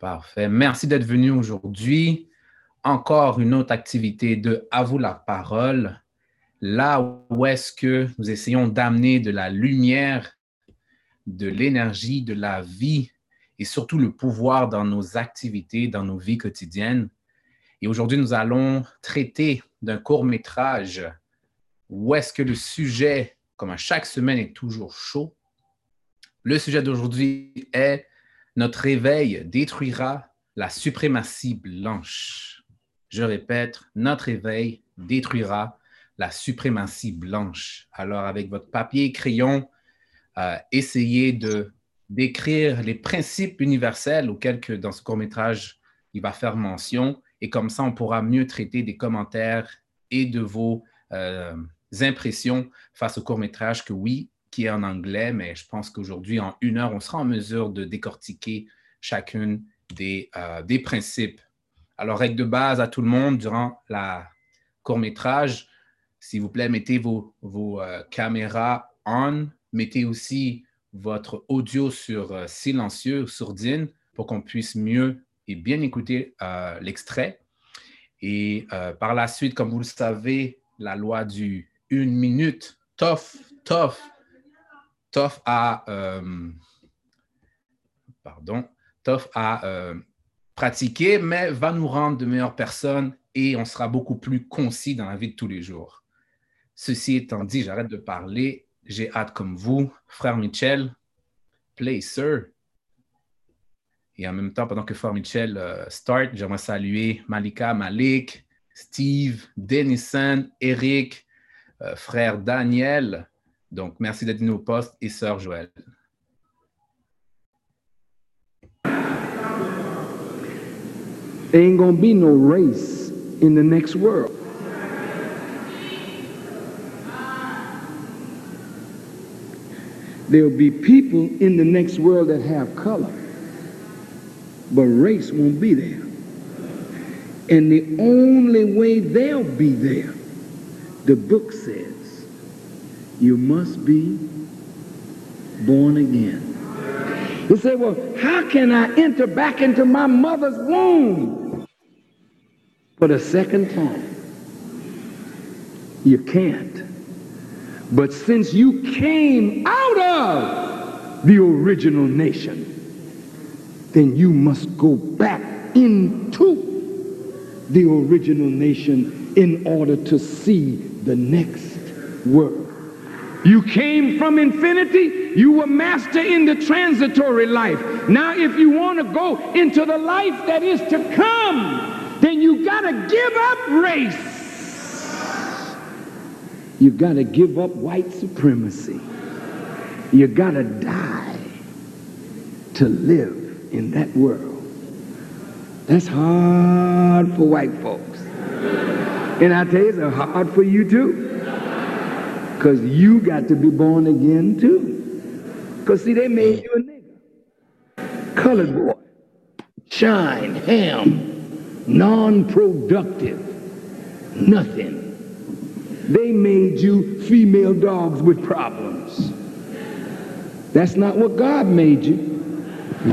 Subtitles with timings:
[0.00, 0.48] Parfait.
[0.48, 2.28] Merci d'être venu aujourd'hui.
[2.82, 6.00] Encore une autre activité de À vous la parole,
[6.60, 10.36] là où est-ce que nous essayons d'amener de la lumière,
[11.26, 13.10] de l'énergie, de la vie
[13.58, 17.08] et surtout le pouvoir dans nos activités, dans nos vies quotidiennes.
[17.80, 21.06] Et aujourd'hui, nous allons traiter d'un court métrage
[21.88, 25.36] où est-ce que le sujet, comme à chaque semaine, est toujours chaud?
[26.42, 28.06] Le sujet d'aujourd'hui est
[28.56, 32.62] Notre réveil détruira la suprématie blanche.
[33.08, 35.78] Je répète, notre réveil détruira
[36.18, 37.88] la suprématie blanche.
[37.92, 39.68] Alors, avec votre papier et crayon,
[40.38, 41.72] euh, essayez de
[42.10, 45.80] d'écrire les principes universels auxquels que dans ce court-métrage,
[46.12, 47.22] il va faire mention.
[47.40, 49.68] Et comme ça, on pourra mieux traiter des commentaires
[50.10, 51.56] et de vos euh,
[52.00, 56.54] impressions face au court-métrage que oui, qui est en anglais, mais je pense qu'aujourd'hui, en
[56.60, 58.68] une heure, on sera en mesure de décortiquer
[59.00, 59.64] chacune
[59.96, 61.40] des, euh, des principes.
[61.98, 64.30] Alors, règle de base à tout le monde durant la
[64.84, 65.66] court-métrage,
[66.20, 72.46] s'il vous plaît, mettez vos, vos euh, caméras on, mettez aussi votre audio sur euh,
[72.46, 77.40] silencieux, sourdine, pour qu'on puisse mieux et bien écouter euh, l'extrait.
[78.20, 78.68] Et
[79.00, 83.98] par la suite, comme vous le savez, la loi du une minute, tough, tough,
[85.14, 85.84] tough à,
[88.22, 88.68] pardon,
[89.04, 89.94] tough à
[90.54, 95.06] pratiquer, mais va nous rendre de meilleures personnes et on sera beaucoup plus concis dans
[95.06, 96.02] la vie de tous les jours.
[96.74, 100.94] Ceci étant dit, j'arrête de parler j'ai hâte comme vous, frère Michel,
[101.76, 102.46] play sir.
[104.16, 109.46] Et en même temps, pendant que frère Michel euh, start, j'aimerais saluer Malika, Malik, Steve,
[109.56, 111.26] Denison, Eric,
[111.82, 113.28] euh, frère Daniel.
[113.74, 115.68] Donc, merci d'être venu au poste et sœur Joël.
[121.50, 124.30] There ain't gonna be no race in the next world.
[130.28, 133.12] There'll be people in the next world that have color,
[134.72, 136.02] but race won't be there.
[137.50, 140.14] And the only way they'll be there,
[141.04, 142.03] the book says,
[143.20, 144.18] you must be
[145.66, 146.50] born again.
[147.48, 151.68] You say, well, how can I enter back into my mother's womb
[152.98, 154.10] for the second time?
[156.04, 156.82] You can't.
[157.92, 162.70] But since you came out of the original nation,
[163.92, 165.42] then you must go back
[165.76, 166.72] into
[167.70, 171.76] the original nation in order to see the next
[172.26, 172.63] world.
[173.44, 178.08] You came from infinity, you were master in the transitory life.
[178.08, 182.64] Now, if you want to go into the life that is to come, then you
[182.64, 184.34] got to give up race.
[186.80, 188.98] You got to give up white supremacy.
[190.10, 191.38] You got to die
[192.74, 194.62] to live in that world.
[195.86, 198.20] That's hard for white folks.
[199.42, 201.33] And I tell you, it's hard for you too.
[202.64, 205.76] Because you got to be born again too.
[205.80, 208.36] Because see, they made you a nigger.
[208.36, 208.94] Colored boy.
[209.90, 213.38] Shine, ham, non-productive,
[214.34, 215.14] nothing.
[216.08, 219.30] They made you female dogs with problems.
[220.72, 222.16] That's not what God made you.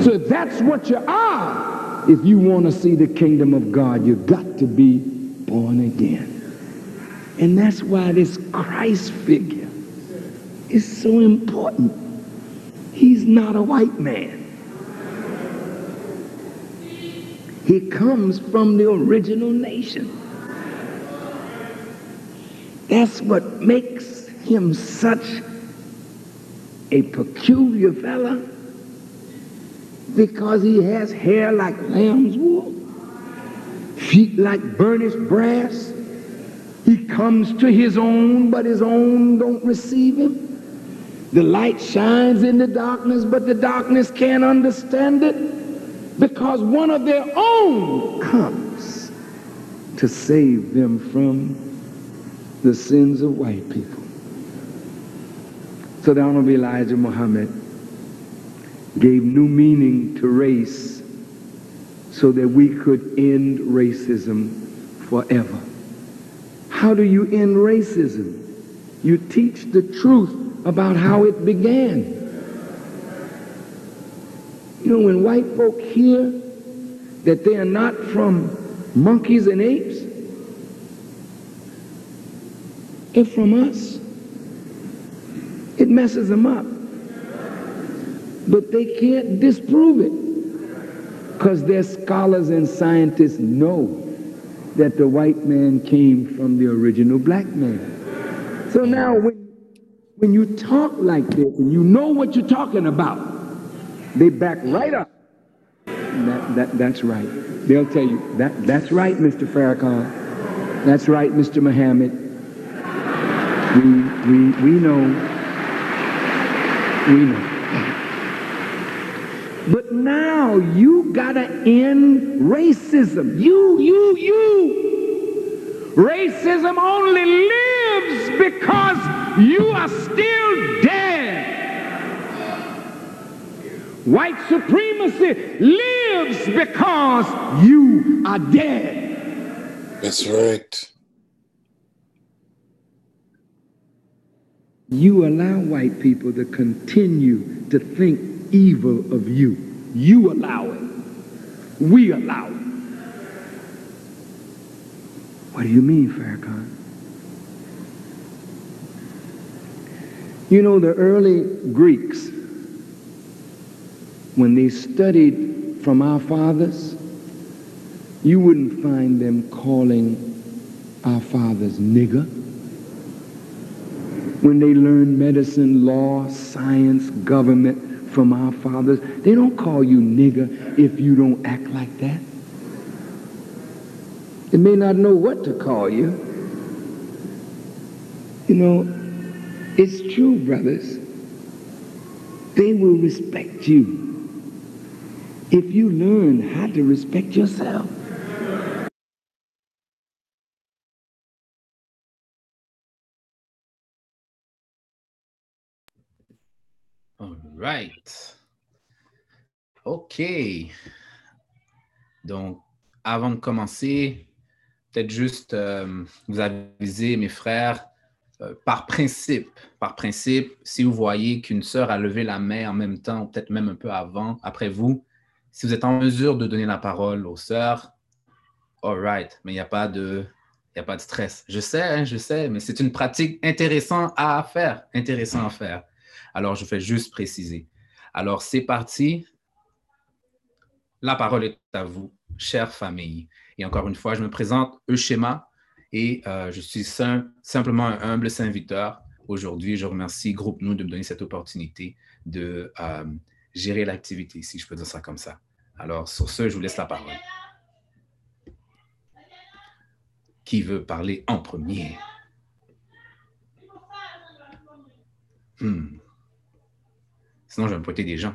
[0.02, 4.06] So if that's what you are, if you want to see the kingdom of God,
[4.06, 6.31] you've got to be born again.
[7.40, 9.70] And that's why this Christ figure
[10.70, 11.92] is so important.
[12.94, 14.40] He's not a white man.
[17.66, 20.18] He comes from the original nation.
[22.88, 25.42] That's what makes him such
[26.92, 28.42] a peculiar fella
[30.16, 32.74] because he has hair like lamb's wool,
[33.96, 35.91] feet like burnished brass.
[37.12, 41.30] Comes to his own, but his own don't receive him.
[41.34, 47.06] The light shines in the darkness, but the darkness can't understand it because one of
[47.06, 49.12] their own comes
[49.98, 51.56] to save them from
[52.64, 54.04] the sins of white people.
[56.04, 57.50] So the Honorable Elijah Muhammad
[59.00, 61.02] gave new meaning to race
[62.12, 64.50] so that we could end racism
[65.08, 65.60] forever.
[66.82, 68.42] How do you end racism?
[69.04, 72.06] You teach the truth about how it began.
[74.84, 76.32] You know, when white folk hear
[77.24, 78.50] that they are not from
[78.96, 80.00] monkeys and apes?
[83.14, 84.00] They're from us.
[85.78, 86.66] It messes them up.
[88.50, 94.11] But they can't disprove it because their scholars and scientists know
[94.76, 98.70] that the white man came from the original black man.
[98.72, 99.36] So now when,
[100.18, 103.20] when you talk like this and you know what you're talking about,
[104.16, 105.10] they back right up.
[105.86, 107.28] That, that, that's right.
[107.68, 109.48] They'll tell you, that, that's right, Mr.
[109.48, 110.86] Farrakhan.
[110.86, 111.62] That's right, Mr.
[111.62, 112.12] Muhammad.
[113.76, 113.84] We,
[114.32, 114.98] we, we know.
[117.08, 117.51] We know.
[120.04, 123.40] Now you gotta end racism.
[123.40, 125.94] You, you, you.
[125.96, 128.98] Racism only lives because
[129.40, 131.62] you are still dead.
[134.06, 140.02] White supremacy lives because you are dead.
[140.02, 140.92] That's right.
[144.90, 148.20] You allow white people to continue to think
[148.52, 149.71] evil of you.
[149.94, 150.82] You allow it.
[151.80, 152.54] We allow it.
[155.54, 156.70] What do you mean, Farrakhan?
[160.50, 161.44] You know, the early
[161.74, 162.30] Greeks,
[164.36, 166.96] when they studied from our fathers,
[168.24, 170.28] you wouldn't find them calling
[171.04, 172.26] our fathers nigger
[174.42, 180.78] when they learned medicine, law, science, government from our fathers, they don't call you nigger
[180.78, 182.20] if you don't act like that.
[184.52, 186.10] They may not know what to call you.
[188.48, 189.02] You know,
[189.78, 190.98] it's true, brothers.
[192.56, 194.02] They will respect you
[195.52, 197.90] if you learn how to respect yourself.
[207.72, 208.38] Right.
[209.86, 210.22] OK.
[212.24, 212.60] Donc,
[213.04, 214.28] avant de commencer,
[214.92, 217.86] peut-être juste euh, vous aviser, mes frères,
[218.42, 222.74] euh, par principe, par principe, si vous voyez qu'une sœur a levé la main en
[222.74, 225.06] même temps, peut-être même un peu avant, après vous,
[225.52, 227.92] si vous êtes en mesure de donner la parole aux sœurs,
[228.84, 230.26] all right, mais il n'y a pas de...
[230.74, 231.44] Il a pas de stress.
[231.50, 235.84] Je sais, hein, je sais, mais c'est une pratique intéressante à faire, intéressant à faire.
[236.34, 237.68] Alors, je fais juste préciser.
[238.14, 239.26] Alors, c'est parti.
[241.02, 243.28] La parole est à vous, chère famille.
[243.58, 245.50] Et encore une fois, je me présente, Euschema,
[245.92, 249.02] et euh, je suis sim- simplement un humble serviteur.
[249.28, 251.96] Aujourd'hui, je remercie Groupe Nous de me donner cette opportunité
[252.26, 253.06] de euh,
[253.54, 255.40] gérer l'activité, si je peux dire ça comme ça.
[255.78, 257.16] Alors, sur ce, je vous laisse la parole.
[260.46, 261.98] Qui veut parler en premier?
[265.60, 265.98] Hmm.
[267.52, 268.34] Sinon, je vais me pointer des gens.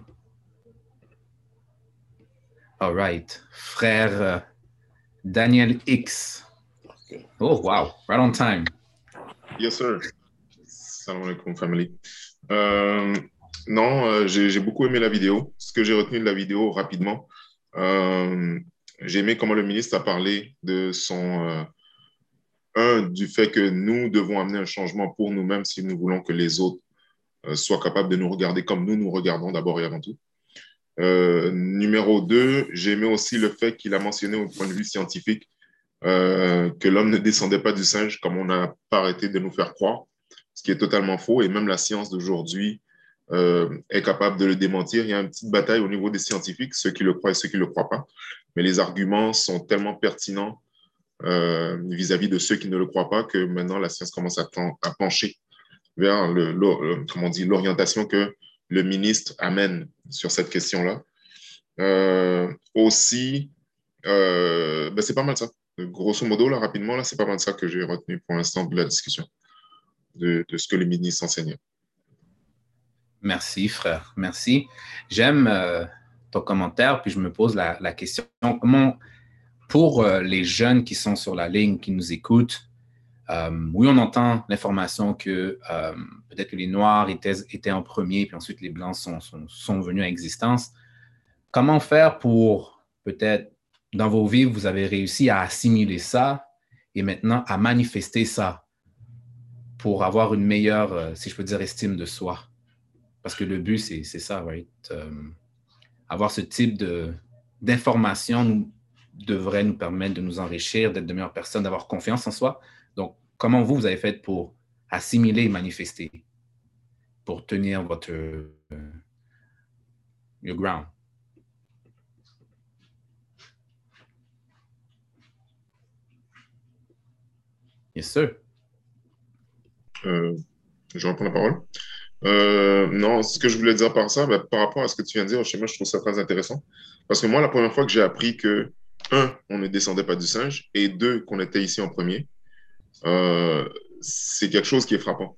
[2.81, 3.43] All right.
[3.51, 4.39] Frère euh,
[5.25, 6.45] Daniel X.
[7.41, 7.93] Oh, wow.
[8.09, 8.65] Right on time.
[9.59, 10.01] Yes, sir.
[10.67, 11.95] Salam alaikum, family.
[12.51, 13.15] Euh,
[13.67, 15.55] non, euh, j'ai beaucoup aimé la vidéo.
[15.57, 17.27] Ce que j'ai retenu de la vidéo rapidement,
[17.75, 21.67] j'ai aimé comment le ministre a parlé de son.
[22.75, 26.35] un, du fait que nous devons amener un changement pour nous-mêmes si nous voulons que
[26.35, 26.83] les autres
[27.47, 30.17] euh, soient capables de nous regarder comme nous nous regardons d'abord et avant tout.
[30.99, 34.85] Euh, numéro deux, j'ai aimé aussi le fait qu'il a mentionné au point de vue
[34.85, 35.49] scientifique
[36.05, 39.51] euh, que l'homme ne descendait pas du singe comme on n'a pas arrêté de nous
[39.51, 40.05] faire croire,
[40.55, 41.43] ce qui est totalement faux.
[41.43, 42.81] Et même la science d'aujourd'hui
[43.33, 45.03] est capable de le démentir.
[45.03, 47.35] Il y a une petite bataille au niveau des scientifiques, ceux qui le croient et
[47.35, 48.07] ceux qui ne le croient pas.
[48.55, 50.63] Mais les arguments sont tellement pertinents
[51.25, 54.49] vis-à-vis de ceux qui ne le croient pas que maintenant la science commence à
[54.97, 55.37] pencher
[55.97, 58.35] vers l'orientation que
[58.69, 61.03] le ministre amène sur cette question-là.
[61.79, 63.51] Euh, aussi,
[64.07, 65.49] euh, ben c'est pas mal ça.
[65.79, 68.75] Grosso modo, là, rapidement, là, c'est pas mal ça que j'ai retenu pour l'instant de
[68.75, 69.27] la discussion,
[70.15, 71.59] de, ce que le ministre enseignait.
[73.21, 74.15] Merci, frère.
[74.17, 74.67] Merci.
[75.11, 75.85] J'aime euh,
[76.31, 78.99] ton commentaire, puis je me pose la, la question, comment,
[79.69, 82.66] pour les jeunes qui sont sur la ligne, qui nous écoutent,
[83.31, 85.95] euh, oui, on entend l'information que euh,
[86.29, 90.73] peut-être que les Noirs étaient, en premier, puis ensuite les Blancs sont, venus à existence.
[91.51, 93.53] Comment faire pour, peut-être,
[93.93, 96.47] dans vos vies, vous avez réussi à assimiler ça
[96.95, 98.65] et maintenant à manifester ça
[99.79, 102.39] pour avoir une meilleure, euh, si je peux dire, estime de soi?
[103.23, 104.69] Parce que le but, c'est ça, right?
[104.93, 105.11] Euh,
[106.09, 106.81] avoir ce type
[107.61, 108.71] d'information
[109.17, 112.61] devrait nous permettre de nous enrichir, d'être de meilleures personnes, d'avoir confiance en soi.
[112.97, 114.55] Donc, comment vous, vous avez fait pour
[114.91, 116.25] assimiler et manifester,
[117.25, 118.93] pour tenir votre euh,
[120.43, 120.87] your ground?
[127.95, 128.37] Yes, sir.
[130.05, 130.37] Euh,
[130.95, 131.63] je reprends la parole.
[132.25, 135.03] Euh, non, ce que je voulais dire par ça, ben, par rapport à ce que
[135.03, 136.63] tu viens de dire, chez moi, je trouve ça très intéressant.
[137.09, 138.73] Parce que moi, la première fois que j'ai appris que,
[139.11, 142.27] un, on ne descendait pas du singe, et deux, qu'on était ici en premier,
[143.05, 143.69] euh,
[144.01, 145.37] c'est quelque chose qui est frappant.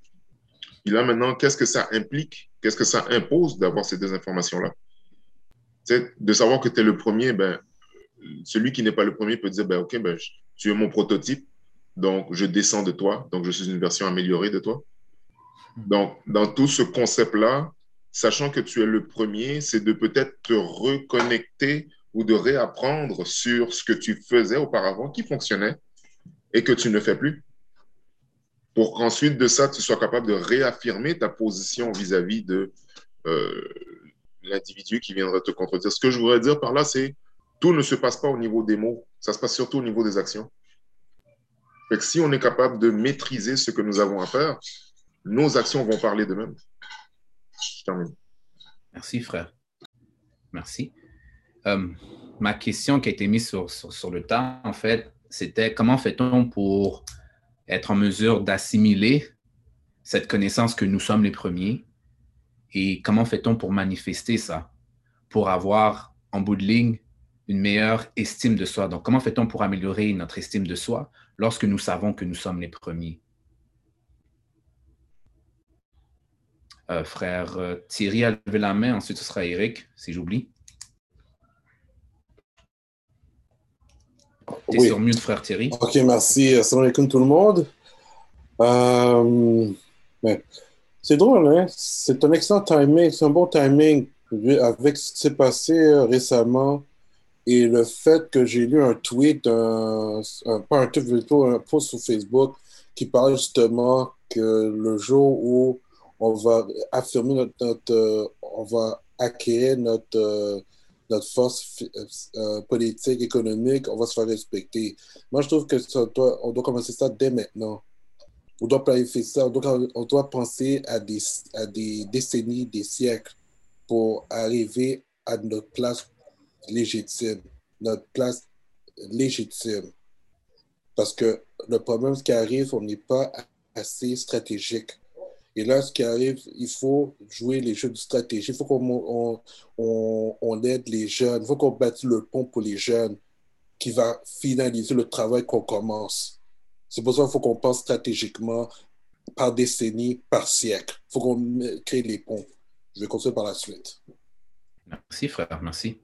[0.86, 2.50] Et là, maintenant, qu'est-ce que ça implique?
[2.62, 4.72] Qu'est-ce que ça impose d'avoir ces deux informations-là?
[6.18, 7.58] De savoir que tu es le premier, ben,
[8.44, 10.16] celui qui n'est pas le premier peut dire, ben, OK, ben,
[10.56, 11.46] tu es mon prototype,
[11.96, 14.82] donc je descends de toi, donc je suis une version améliorée de toi.
[15.76, 17.70] Donc, dans tout ce concept-là,
[18.10, 21.88] sachant que tu es le premier, c'est de peut-être te reconnecter
[22.18, 25.76] ou de réapprendre sur ce que tu faisais auparavant qui fonctionnait
[26.52, 27.44] et que tu ne fais plus.
[28.75, 32.72] Pour qu'ensuite de ça, tu sois capable de réaffirmer ta position vis-à-vis de
[33.28, 33.68] euh,
[34.42, 35.92] l'individu qui viendrait te contredire.
[35.92, 37.14] Ce que je voudrais dire par là, c'est
[37.60, 40.02] tout ne se passe pas au niveau des mots, ça se passe surtout au niveau
[40.02, 40.50] des actions.
[42.00, 44.58] si on est capable de maîtriser ce que nous avons à faire,
[45.25, 46.56] nos actions vont parler d'eux-mêmes.
[47.62, 48.12] Je termine.
[48.92, 49.54] Merci, frère.
[50.52, 50.92] Merci.
[51.68, 51.88] Euh,
[52.40, 57.04] ma question qui a été mise sur, le temps, en fait, c'était comment fait-on pour
[57.66, 59.28] être en mesure d'assimiler
[60.02, 61.84] cette connaissance que nous sommes les premiers
[62.72, 64.72] et comment fait-on pour manifester ça,
[65.28, 66.98] pour avoir en bout de ligne
[67.48, 68.88] une meilleure estime de soi?
[68.88, 72.60] Donc, comment fait-on pour améliorer notre estime de soi lorsque nous savons que nous sommes
[72.60, 73.20] les premiers?
[76.90, 80.48] Euh, frère euh, Thierry a levé la main, ensuite ce sera Eric, si j'oublie.
[84.71, 85.71] Tu es sur mute, frère Thierry.
[85.81, 86.55] OK, merci.
[86.55, 87.67] Assalamu alaikum tout le monde.
[88.61, 89.71] Euh,
[91.02, 91.67] c'est drôle, hein?
[91.69, 94.07] C'est un excellent timing, c'est un bon timing
[94.61, 96.83] avec ce qui s'est passé récemment
[97.47, 100.21] et le fait que j'ai lu un tweet, un,
[100.69, 102.57] pas un tweet, plutôt un post sur Facebook
[102.95, 105.81] qui parle justement que le jour où
[106.21, 110.61] on va affirmer notre, euh, on va acquérir notre, euh,
[111.10, 111.82] notre force
[112.36, 114.96] euh, politique, économique, on va se faire respecter.
[115.32, 115.76] Moi, je trouve que
[116.12, 117.82] doit, on doit commencer ça dès maintenant.
[118.60, 123.34] On doit planifier ça, on doit, on doit penser à des, décennies, des siècles
[123.86, 126.08] pour arriver à notre place
[126.68, 127.40] légitime,
[127.80, 128.48] notre place
[129.10, 129.92] légitime.
[130.96, 133.30] Parce que le problème qui arrive, on n'est pas
[133.74, 134.90] assez stratégique.
[135.58, 138.52] Et là, ce qui arrive, il faut jouer les jeux de stratégie.
[138.52, 139.42] Il faut qu'on
[139.76, 141.42] on, aide les jeunes.
[141.42, 143.18] Il faut qu'on bâtisse le pont pour les jeunes
[143.76, 146.40] qui va finaliser le travail qu'on commence.
[146.88, 148.68] C'est pour ça qu'il faut qu'on pense stratégiquement
[149.34, 150.96] par décennie, par siècle.
[151.08, 152.46] Il faut qu'on crée les ponts.
[152.94, 154.00] Je vais continuer par la suite.
[154.86, 155.58] Merci, frère.
[155.60, 156.00] Merci.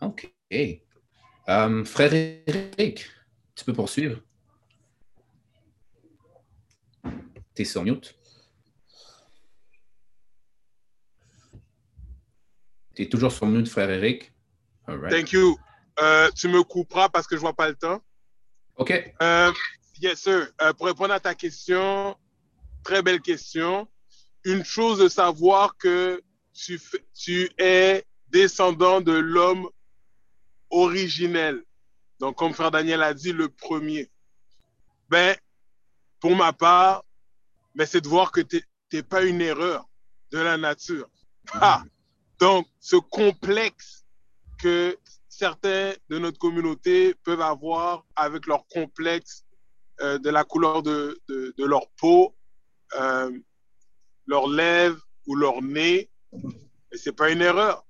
[0.00, 0.32] OK.
[1.46, 3.04] Um, frère Eric,
[3.54, 4.22] tu peux poursuivre.
[7.54, 8.16] Tu es sur mute.
[12.94, 14.32] Tu es toujours sur mute, frère Eric.
[14.86, 15.58] Thank you.
[16.00, 18.02] Euh, tu me couperas parce que je ne vois pas le temps.
[18.76, 19.14] OK.
[19.22, 19.52] Euh,
[20.00, 20.48] yes, sir.
[20.60, 22.16] Euh, pour répondre à ta question,
[22.82, 23.88] très belle question.
[24.44, 26.20] Une chose de savoir que
[26.52, 26.80] tu,
[27.14, 29.68] tu es descendant de l'homme
[30.70, 31.62] originel.
[32.20, 34.10] Donc, comme frère Daniel a dit, le premier.
[35.08, 35.36] Ben,
[36.20, 37.04] pour ma part,
[37.74, 39.88] ben, c'est de voir que tu n'es pas une erreur
[40.30, 41.08] de la nature.
[41.52, 41.82] Ah,
[42.38, 44.04] donc, ce complexe
[44.58, 44.96] que
[45.28, 49.44] certains de notre communauté peuvent avoir avec leur complexe
[50.00, 51.20] euh, de la couleur de,
[51.58, 52.34] leur peau,
[52.98, 53.30] euh,
[54.26, 56.10] leur lèvres ou leur nez,
[56.92, 57.84] et ce n'est pas une erreur.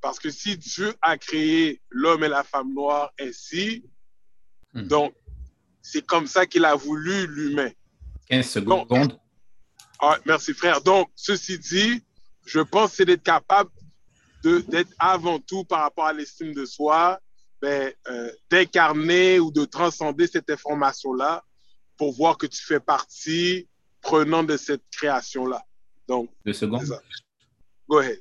[0.00, 3.84] Parce que si Dieu a créé l'homme et la femme noire ainsi,
[4.74, 4.82] hmm.
[4.82, 5.14] donc
[5.80, 7.70] c'est comme ça qu'il a voulu l'humain.
[8.28, 9.18] 15 secondes.
[10.00, 10.80] Ah, merci frère.
[10.80, 12.02] Donc, ceci dit,
[12.44, 13.70] je pense c'est d'être capable
[14.42, 17.20] d'être avant tout par rapport à l'estime de soi,
[17.60, 21.44] ben, euh, d'incarner ou de transcender cette information-là
[21.96, 23.68] pour voir que tu fais partie
[24.00, 25.64] prenant de cette création-là.
[26.08, 26.98] Donc, deux secondes.
[27.88, 28.20] Go ahead.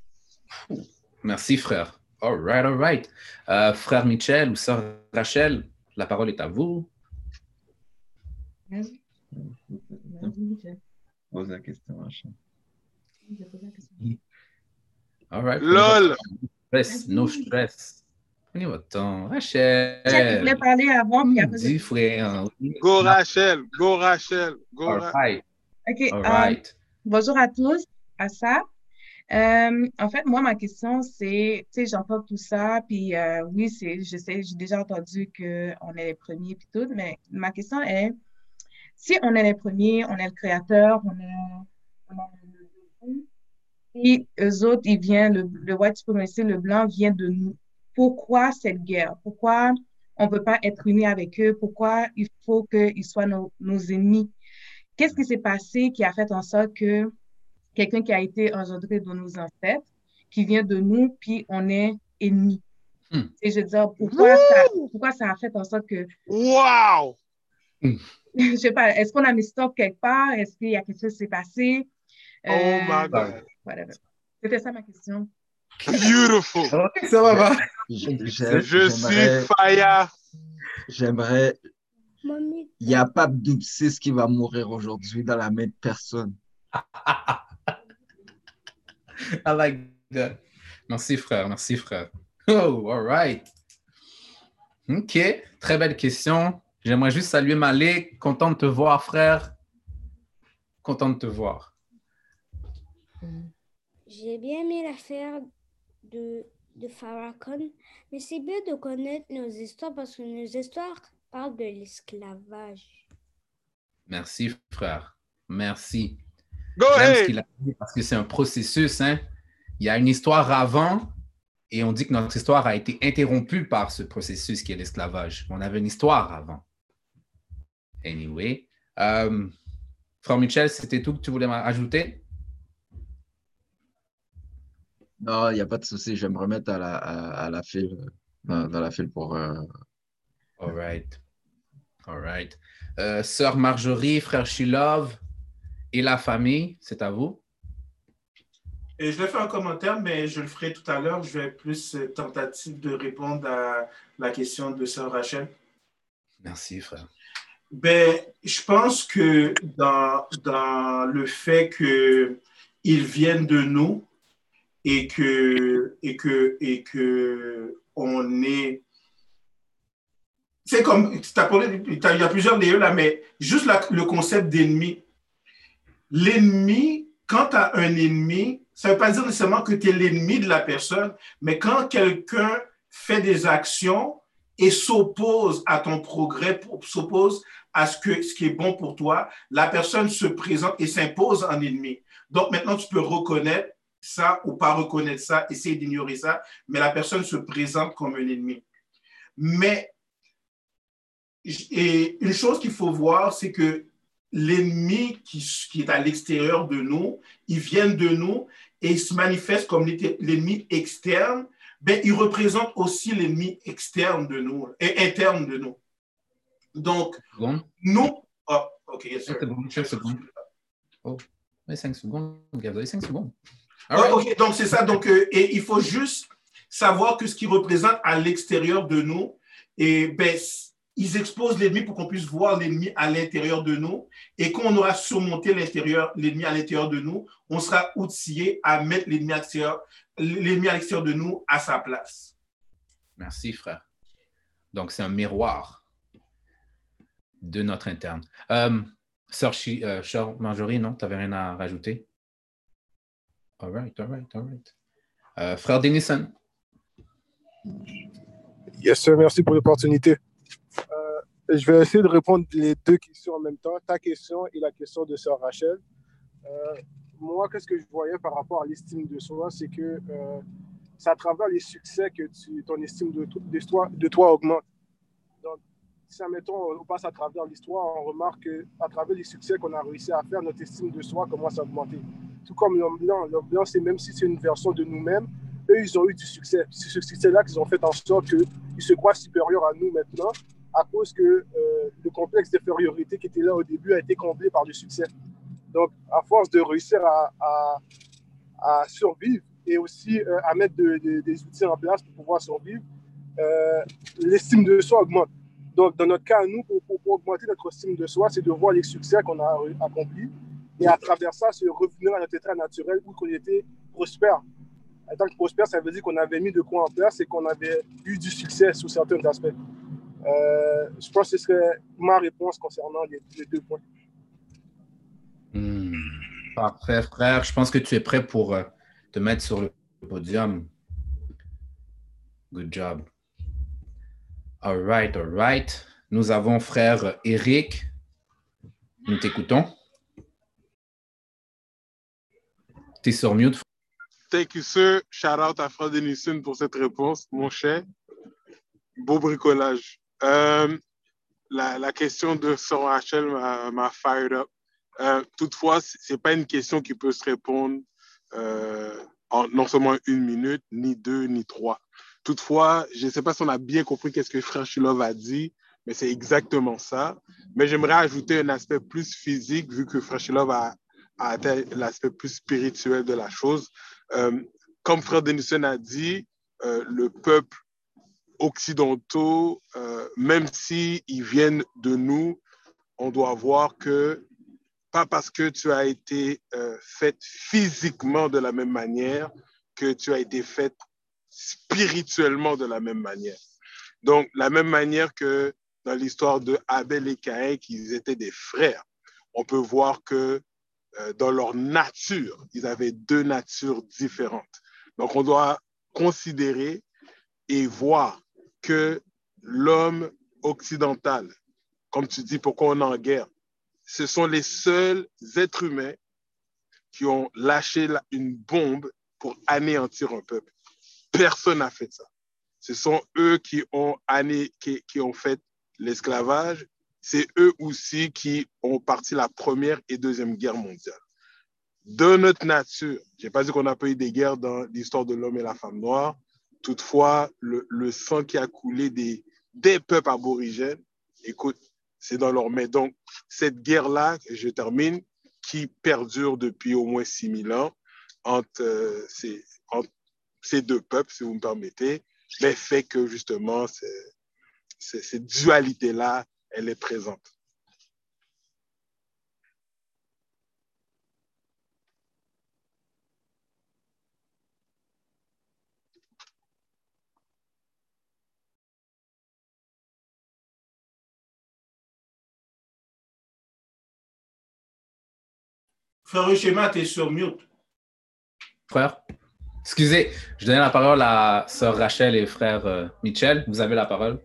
[1.24, 2.00] Merci, frère.
[2.22, 3.10] All right, all right.
[3.50, 6.88] Euh, frère Michel ou sœur Rachel, la parole est à vous.
[8.70, 9.02] Merci.
[11.32, 12.32] Pose la question, Rachel.
[15.32, 15.62] All right.
[15.62, 16.16] LOL.
[16.68, 18.04] Stress, no stress.
[18.52, 19.28] Prenez votre temps.
[19.28, 20.02] Rachel.
[20.06, 21.58] Rachel, tu voulais parler avant, puis après.
[21.58, 22.46] Dis, frère.
[22.82, 25.44] Go Rachel, go Rachel, go All Ra- right.
[25.88, 26.12] OK.
[26.12, 26.76] All euh, right.
[27.06, 27.86] Bonjour à tous,
[28.18, 28.62] à ça.
[29.32, 33.70] Euh, en fait, moi, ma question, c'est, tu sais, j'entends tout ça, puis euh, oui,
[33.70, 37.82] c'est, je sais, j'ai déjà entendu qu'on est les premiers, puis tout, mais ma question
[37.82, 38.12] est,
[38.96, 42.16] si on est les premiers, on est le créateur, on est, on
[43.94, 47.56] et eux autres, ils viennent, le, le white supremacy, le blanc vient de nous.
[47.96, 49.16] Pourquoi cette guerre?
[49.24, 49.74] Pourquoi
[50.18, 51.58] on ne peut pas être unis avec eux?
[51.60, 54.32] Pourquoi il faut qu'ils soient nos, nos ennemis?
[54.96, 57.12] Qu'est-ce qui s'est passé qui a fait en sorte que
[57.74, 59.86] quelqu'un qui a été engendré de nos ancêtres,
[60.30, 62.62] qui vient de nous, puis on est ennemis?
[63.12, 63.24] Hmm.
[63.42, 67.18] Et je veux dire, pourquoi ça, pourquoi ça a fait en sorte que, Wow!
[67.82, 70.32] je sais pas, est-ce qu'on a mis stop quelque part?
[70.34, 71.88] Est-ce qu'il y a quelque chose qui s'est passé?
[72.48, 73.44] Oh Euh, my God.
[73.66, 73.94] whatever.
[74.44, 75.28] C'était ça ma question.
[75.86, 76.90] Beautiful.
[77.10, 77.56] Ça va, va.
[77.90, 80.10] Je suis fire.
[80.90, 81.60] J'aimerais.
[82.24, 86.36] Il n'y a pas Doubsis qui va mourir aujourd'hui dans la main de personne.
[89.46, 89.80] I like
[90.12, 90.38] that.
[90.90, 91.48] Merci, frère.
[91.48, 92.10] Merci, frère.
[92.48, 93.44] Oh, all right.
[94.90, 95.18] OK.
[95.60, 96.62] Très belle question.
[96.84, 98.18] J'aimerais juste saluer Malik.
[98.20, 99.54] Content de te voir, frère.
[100.84, 101.71] Content de te voir.
[104.08, 105.40] J'ai bien aimé l'affaire
[106.04, 107.60] de, de Farrakhan,
[108.12, 111.02] mais c'est bien de connaître nos histoires parce que nos histoires
[111.32, 113.08] parlent de l'esclavage.
[114.08, 115.18] Merci, frère.
[115.48, 116.18] Merci.
[116.78, 117.26] Go J'aime ce ahead.
[117.28, 119.00] qu'il a dit parce que c'est un processus.
[119.02, 119.20] Hein?
[119.80, 121.14] Il y a une histoire avant
[121.70, 125.48] et on dit que notre histoire a été interrompue par ce processus qui est l'esclavage.
[125.50, 126.66] On avait une histoire avant.
[128.04, 128.68] Anyway.
[129.00, 129.48] Euh,
[130.22, 132.21] Frère Michel, c'était tout que tu voulais ajouter?
[135.22, 136.16] Non, il n'y a pas de souci.
[136.16, 137.96] Je vais me remettre à la, à, à la file,
[138.44, 139.36] dans, dans la file pour.
[139.36, 139.62] euh,
[140.60, 141.20] All right.
[142.08, 142.58] All right.
[143.00, 145.16] Euh, Sœur Marjorie, frère Shilov
[145.94, 147.42] et la famille, c'est à vous.
[149.00, 151.24] Et je vais faire un commentaire, mais je le ferai tout à l'heure.
[151.24, 153.88] Je vais plus euh, tentative de répondre à
[154.20, 155.48] la question de Sœur Rachel.
[156.44, 157.08] Merci, frère.
[157.72, 164.06] Ben, je pense que dans, dans le fait qu'ils viennent de nous
[164.84, 168.84] et que, et que, et que on est.
[170.66, 175.04] C'est comme, t'as parlé- il y a plusieurs layers là, mais juste le concept d'ennemi.
[176.10, 179.92] L'ennemi, quand tu as un ennemi, ça ne veut pas dire nécessairement que tu es
[179.92, 184.22] l'ennemi de la personne, mais quand quelqu'un fait des actions
[184.58, 189.30] et s'oppose à ton progrès, s'oppose à ce, que, ce qui est bon pour toi,
[189.50, 192.00] la personne se présente et s'impose en ennemi.
[192.30, 193.70] Donc maintenant, tu peux reconnaître
[194.02, 198.28] ça ou pas reconnaître ça, essayer d'ignorer ça, mais la personne se présente comme un
[198.28, 198.64] ennemi.
[199.38, 199.94] Mais
[201.46, 203.86] et une chose qu'il faut voir, c'est que
[204.32, 205.40] l'ennemi qui,
[205.72, 208.48] qui est à l'extérieur de nous, ils viennent de nous
[208.82, 211.48] et ils se manifestent comme l'ennemi externe,
[211.82, 215.78] ben, ils représentent aussi l'ennemi externe de nous et interne de nous.
[216.76, 217.62] Donc, Seconde.
[217.82, 218.24] nous.
[218.48, 219.36] Oh, OK, yes, sir.
[219.40, 220.16] C'est bon, Michel, c'est bon.
[221.04, 221.18] Oh,
[221.68, 222.40] mais 5 secondes.
[222.52, 223.32] Vous avez 5 secondes.
[224.00, 224.12] Right.
[224.14, 224.84] OK, donc c'est ça.
[224.84, 226.28] Donc, euh, et il faut juste
[226.70, 229.38] savoir que ce qui représente à l'extérieur de nous,
[229.78, 230.38] et ben,
[230.96, 234.08] ils exposent l'ennemi pour qu'on puisse voir l'ennemi à l'intérieur de nous.
[234.38, 238.84] Et quand on aura surmonté l'intérieur, l'ennemi à l'intérieur de nous, on sera outillé à
[238.84, 239.82] mettre l'ennemi à l'extérieur,
[240.18, 242.36] l'ennemi à l'extérieur de nous à sa place.
[243.18, 243.82] Merci, frère.
[244.74, 245.84] Donc, c'est un miroir
[247.42, 248.22] de notre interne.
[248.52, 248.82] Euh,
[249.30, 250.94] Sœur Chi- euh, Sœur Marjorie, non?
[250.94, 252.06] Tu n'avais rien à rajouter?
[253.62, 254.76] All right, all right, all right.
[255.38, 256.28] Euh, frère Denison.
[258.80, 260.18] Yes, sir, merci pour l'opportunité.
[260.80, 264.60] Euh, je vais essayer de répondre les deux questions en même temps, ta question et
[264.60, 265.78] la question de Sœur Rachel.
[266.44, 266.76] Euh,
[267.20, 270.00] moi, qu'est-ce que je voyais par rapport à l'estime de soi, c'est que
[270.98, 272.24] c'est à travers les succès que
[272.66, 274.64] ton estime de, de, toi, de toi augmente.
[275.44, 275.60] Donc,
[276.10, 279.84] si, admettons, on passe à travers l'histoire, on remarque qu'à travers les succès qu'on a
[279.84, 282.00] réussi à faire, notre estime de soi commence à augmenter.
[282.46, 283.66] Tout comme l'homme blanc.
[283.66, 285.28] C'est même si c'est une version de nous-mêmes,
[285.70, 286.66] eux, ils ont eu du succès.
[286.70, 290.32] C'est ce succès-là qu'ils ont fait en sorte qu'ils se croient supérieurs à nous maintenant
[290.74, 291.46] à cause que euh,
[292.04, 295.04] le complexe d'infériorité qui était là au début a été comblé par le succès.
[295.74, 297.80] Donc, à force de réussir à,
[298.60, 302.42] à, survivre et aussi euh, à mettre de, de, des outils en place pour pouvoir
[302.42, 302.82] survivre,
[303.40, 303.82] euh,
[304.20, 305.30] l'estime de soi augmente.
[305.76, 308.84] Donc, dans notre cas, nous, pour augmenter notre estime de soi, c'est de voir les
[308.84, 310.30] succès qu'on a accomplis
[310.82, 313.64] et à travers ça, se revenir à notre état naturel où on était
[313.94, 314.42] prospère.
[315.12, 317.26] En tant que prospère, ça veut dire qu'on avait mis de quoi en place et
[317.26, 319.54] qu'on avait eu du succès sous certains aspects.
[320.26, 323.82] Euh, je pense que ce serait ma réponse concernant les, deux points.
[325.54, 325.94] Hmm.
[326.56, 327.44] Parfait, frère.
[327.44, 328.64] Je pense que tu es prêt pour euh,
[329.12, 329.72] te mettre sur le
[330.08, 330.68] podium.
[332.54, 333.02] Good job.
[334.62, 335.86] All right, all right.
[336.10, 337.86] Nous avons frère Eric.
[339.08, 339.66] Nous t'écoutons.
[343.04, 343.60] Tu es sur mute.
[344.30, 345.02] Thank you, sir.
[345.10, 347.84] Shout out à Frère Denison pour cette réponse, mon cher.
[348.96, 350.00] Beau bricolage.
[350.24, 350.78] Euh,
[351.50, 354.48] la, question de Sir Rachel m'a fired up.
[355.00, 357.82] Euh, toutefois, ce n'est pas une question qui peut se répondre
[358.34, 361.80] euh, en non seulement une minute, ni deux, ni trois.
[362.24, 365.14] Toutefois, je ne sais pas si on a bien compris qu'est-ce que Frère Shilov a
[365.16, 365.54] dit,
[365.88, 367.18] mais c'est exactement ça.
[367.56, 370.76] Mais j'aimerais ajouter un aspect plus physique, vu que Frère Shilov a,
[371.30, 373.70] atteint l'aspect plus spirituel de la chose.
[374.84, 376.28] comme Frère Denison a dit,
[376.64, 377.58] le peuple
[378.42, 382.42] occidentaux, euh, même s'ils viennent de nous,
[382.98, 384.28] on doit voir que
[384.92, 389.30] pas parce que tu as été euh, faite physiquement de la même manière
[389.76, 390.76] que tu as été faite
[391.30, 393.38] spirituellement de la même manière.
[394.04, 395.54] Donc, la même manière que
[395.86, 398.84] dans l'histoire de Abel et Caïn, qu'ils étaient des frères,
[399.34, 400.40] on peut voir que euh,
[401.18, 404.62] dans leur nature, ils avaient deux natures différentes.
[404.98, 405.60] Donc, on doit
[405.94, 406.84] considérer
[407.48, 408.22] et voir
[408.62, 409.02] que
[409.42, 410.12] l'homme
[410.44, 411.34] occidental,
[411.90, 413.28] comme tu dis, pourquoi on est en guerre,
[413.86, 415.94] ce sont les seuls êtres humains
[416.92, 420.52] qui ont lâché une bombe pour anéantir un peuple.
[421.12, 422.04] Personne n'a fait ça.
[422.60, 423.96] Ce sont eux qui ont,
[424.60, 425.42] qui, qui ont fait
[425.80, 426.66] l'esclavage.
[427.02, 431.00] C'est eux aussi qui ont parti la première et deuxième guerre mondiale.
[431.84, 435.06] De notre nature, je n'ai pas dit qu'on n'a pas eu des guerres dans l'histoire
[435.06, 436.16] de l'homme et la femme noire,
[436.62, 440.82] Toutefois, le, sang qui a coulé des, des peuples aborigènes,
[441.24, 441.58] écoute,
[442.00, 442.68] c'est dans leur main.
[442.68, 442.96] Donc,
[443.30, 445.02] cette guerre-là, je termine,
[445.42, 447.76] qui perdure depuis au moins 6000 ans
[448.24, 449.44] entre, euh, ces,
[450.42, 452.04] ces, deux peuples, si vous me permettez,
[452.42, 453.66] mais fait que justement,
[454.78, 457.34] cette dualité-là, elle est présente.
[476.12, 477.40] Frère Schéma, tu es sur mute.
[478.70, 478.98] Frère,
[479.62, 483.46] excusez, je donne la parole à sœur Rachel et frère euh, Michel.
[483.48, 484.20] Vous avez la parole.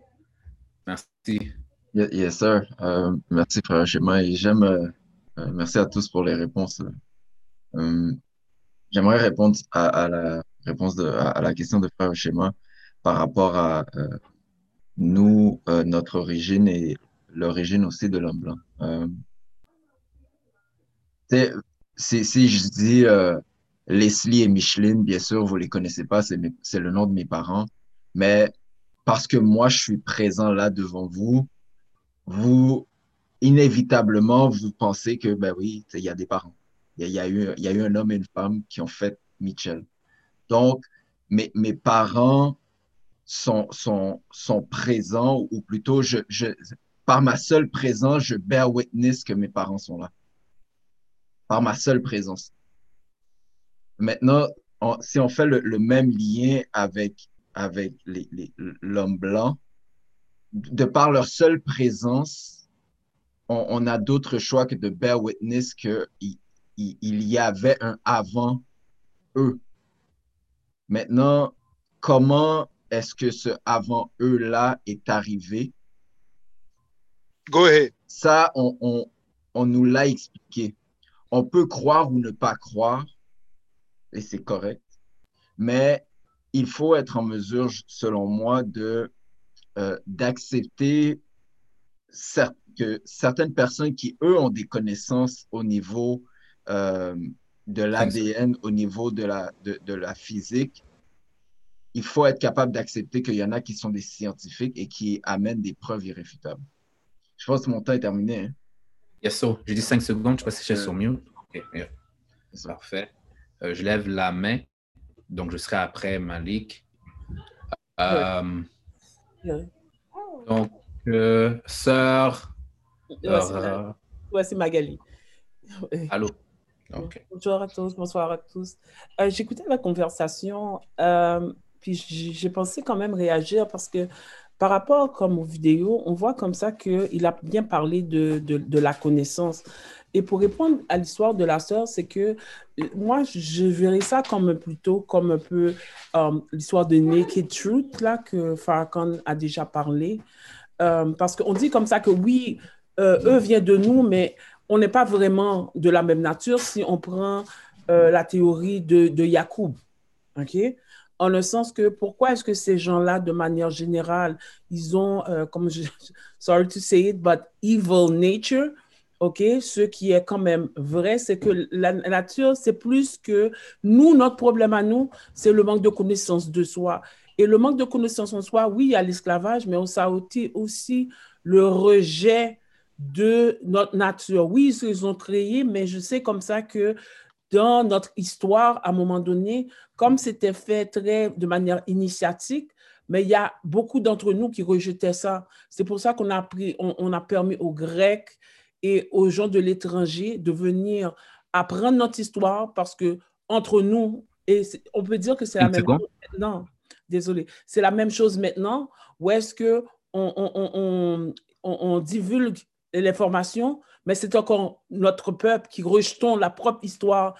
[0.85, 1.53] Merci.
[1.97, 2.65] Yes, sir.
[2.81, 4.21] Euh, merci, frère Schéma.
[4.21, 4.63] Et j'aime.
[4.63, 6.81] Euh, merci à tous pour les réponses.
[8.91, 12.53] J'aimerais répondre à, la réponse à, la question de frère Schéma
[13.03, 13.85] par rapport à
[14.97, 16.97] nous, notre origine et
[17.29, 18.57] l'origine aussi de l'homme blanc
[21.97, 23.39] si, je dis euh,
[23.87, 27.65] Leslie et Micheline, bien sûr, vous les connaissez pas, c'est le nom de mes parents,
[28.13, 28.51] mais
[29.05, 31.47] parce que moi, je suis présent là devant vous,
[32.27, 32.87] vous,
[33.41, 36.55] inévitablement, vous pensez que, ben oui, il y a des parents.
[36.97, 39.19] Il y, a, eu, y a eu un homme et une femme qui ont fait
[39.39, 39.85] Mitchell.
[40.49, 40.83] Donc,
[41.29, 42.57] mes, mes parents
[43.25, 46.47] sont, sont, sont présents, ou plutôt, je, je,
[47.05, 50.11] par ma seule présence, je bear witness que mes parents sont là
[51.47, 52.51] par ma seule présence.
[53.97, 54.47] Maintenant,
[55.01, 57.93] si on fait le, même lien avec, avec
[58.81, 59.57] l'homme blanc,
[60.71, 62.69] de par leur seule présence,
[63.49, 66.07] on, a d'autres choix que de bear witness qu'il
[66.75, 68.61] il, y avait un avant
[69.37, 69.59] eux.
[70.89, 71.53] Maintenant,
[72.01, 75.71] comment est-ce que ce avant eux-là est arrivé?
[77.49, 77.93] Go ahead.
[78.07, 79.05] Ça, on,
[79.53, 80.75] on nous l'a expliqué
[81.31, 83.05] on peut croire ou ne pas croire,
[84.13, 84.83] et c'est correct,
[85.57, 86.05] mais
[86.53, 89.11] il faut être en mesure, selon moi, de
[89.77, 91.19] euh, d'accepter
[92.77, 96.23] que certaines personnes qui, eux, ont des connaissances au niveau
[96.69, 97.15] euh,
[97.67, 100.83] de l'ADN, au niveau de la, de, la physique,
[101.93, 105.19] il faut être capable d'accepter qu'il y en a qui sont des scientifiques et qui
[105.23, 106.63] amènent des preuves irréfutables.
[107.37, 108.45] Je pense que mon temps est terminé.
[108.45, 108.53] Hein.
[109.23, 109.59] Yes, so.
[109.65, 111.21] J'ai dit 5 secondes, je ne sais pas si je suis sur mute.
[111.53, 111.89] OK,
[112.63, 113.11] Parfait.
[113.63, 114.59] Euh, je lève la main,
[115.29, 116.85] donc je serai après Malik.
[117.99, 118.61] Euh,
[120.47, 120.71] donc,
[121.07, 122.53] euh, sœur.
[124.31, 124.99] Ouais, c'est Magali.
[126.09, 126.27] Allô?
[127.31, 128.75] Bonjour à tous, bonsoir à tous.
[129.19, 134.07] Euh, J'écoutais la conversation, euh, puis j'ai pensé quand même réagir parce que
[134.59, 138.79] par rapport comme aux vidéos, on voit comme ça qu'il a bien parlé de, de,
[138.79, 139.63] la connaissance.
[140.13, 142.35] Et pour répondre à l'histoire de la sœur, c'est que
[142.79, 145.75] euh, moi, je verrais ça comme plutôt comme un peu
[146.15, 150.19] euh, l'histoire de Naked Truth, là, que Farrakhan a déjà parlé.
[150.81, 152.59] Euh, parce qu'on dit comme ça que oui,
[152.99, 154.35] eux viennent de nous, mais
[154.69, 157.43] on n'est pas vraiment de la même nature si on prend
[157.87, 159.75] la théorie de, de Yacoub.
[160.35, 160.57] OK?
[161.19, 164.37] En le sens que pourquoi est-ce que ces gens-là, de manière générale,
[164.69, 165.83] ils ont, euh, comme je,
[166.39, 168.71] sorry to say it, but evil nature,
[169.19, 169.41] OK?
[169.61, 173.51] Ce qui est quand même vrai, c'est que la nature, c'est plus que
[173.83, 177.01] nous, notre problème à nous, c'est le manque de connaissance de soi.
[177.37, 180.09] Et le manque de connaissance en soi, oui, il y a l'esclavage, mais on a
[180.09, 181.09] aussi, aussi
[181.43, 182.59] le rejet
[182.99, 184.49] de notre nature.
[184.49, 186.95] Oui, ils ils ont créé, mais je sais comme ça que
[187.51, 192.71] dans notre histoire, à un moment donné, comme c'était fait très de manière initiatique,
[193.09, 195.47] mais il y a beaucoup d'entre nous qui rejetaient ça.
[195.69, 198.37] C'est pour ça qu'on a pris, on, on a permis aux Grecs
[198.83, 201.13] et aux gens de l'étranger de venir
[201.53, 204.61] apprendre notre histoire parce que entre nous, et
[204.93, 205.99] on peut dire que c'est la même seconde.
[206.01, 206.65] chose maintenant.
[207.09, 207.47] Désolé.
[207.65, 211.33] C'est la même chose maintenant où est-ce que on- on-
[211.63, 212.57] on- on divulgue
[212.93, 217.37] l'information, mais c'est encore notre peuple qui rejetons la propre histoire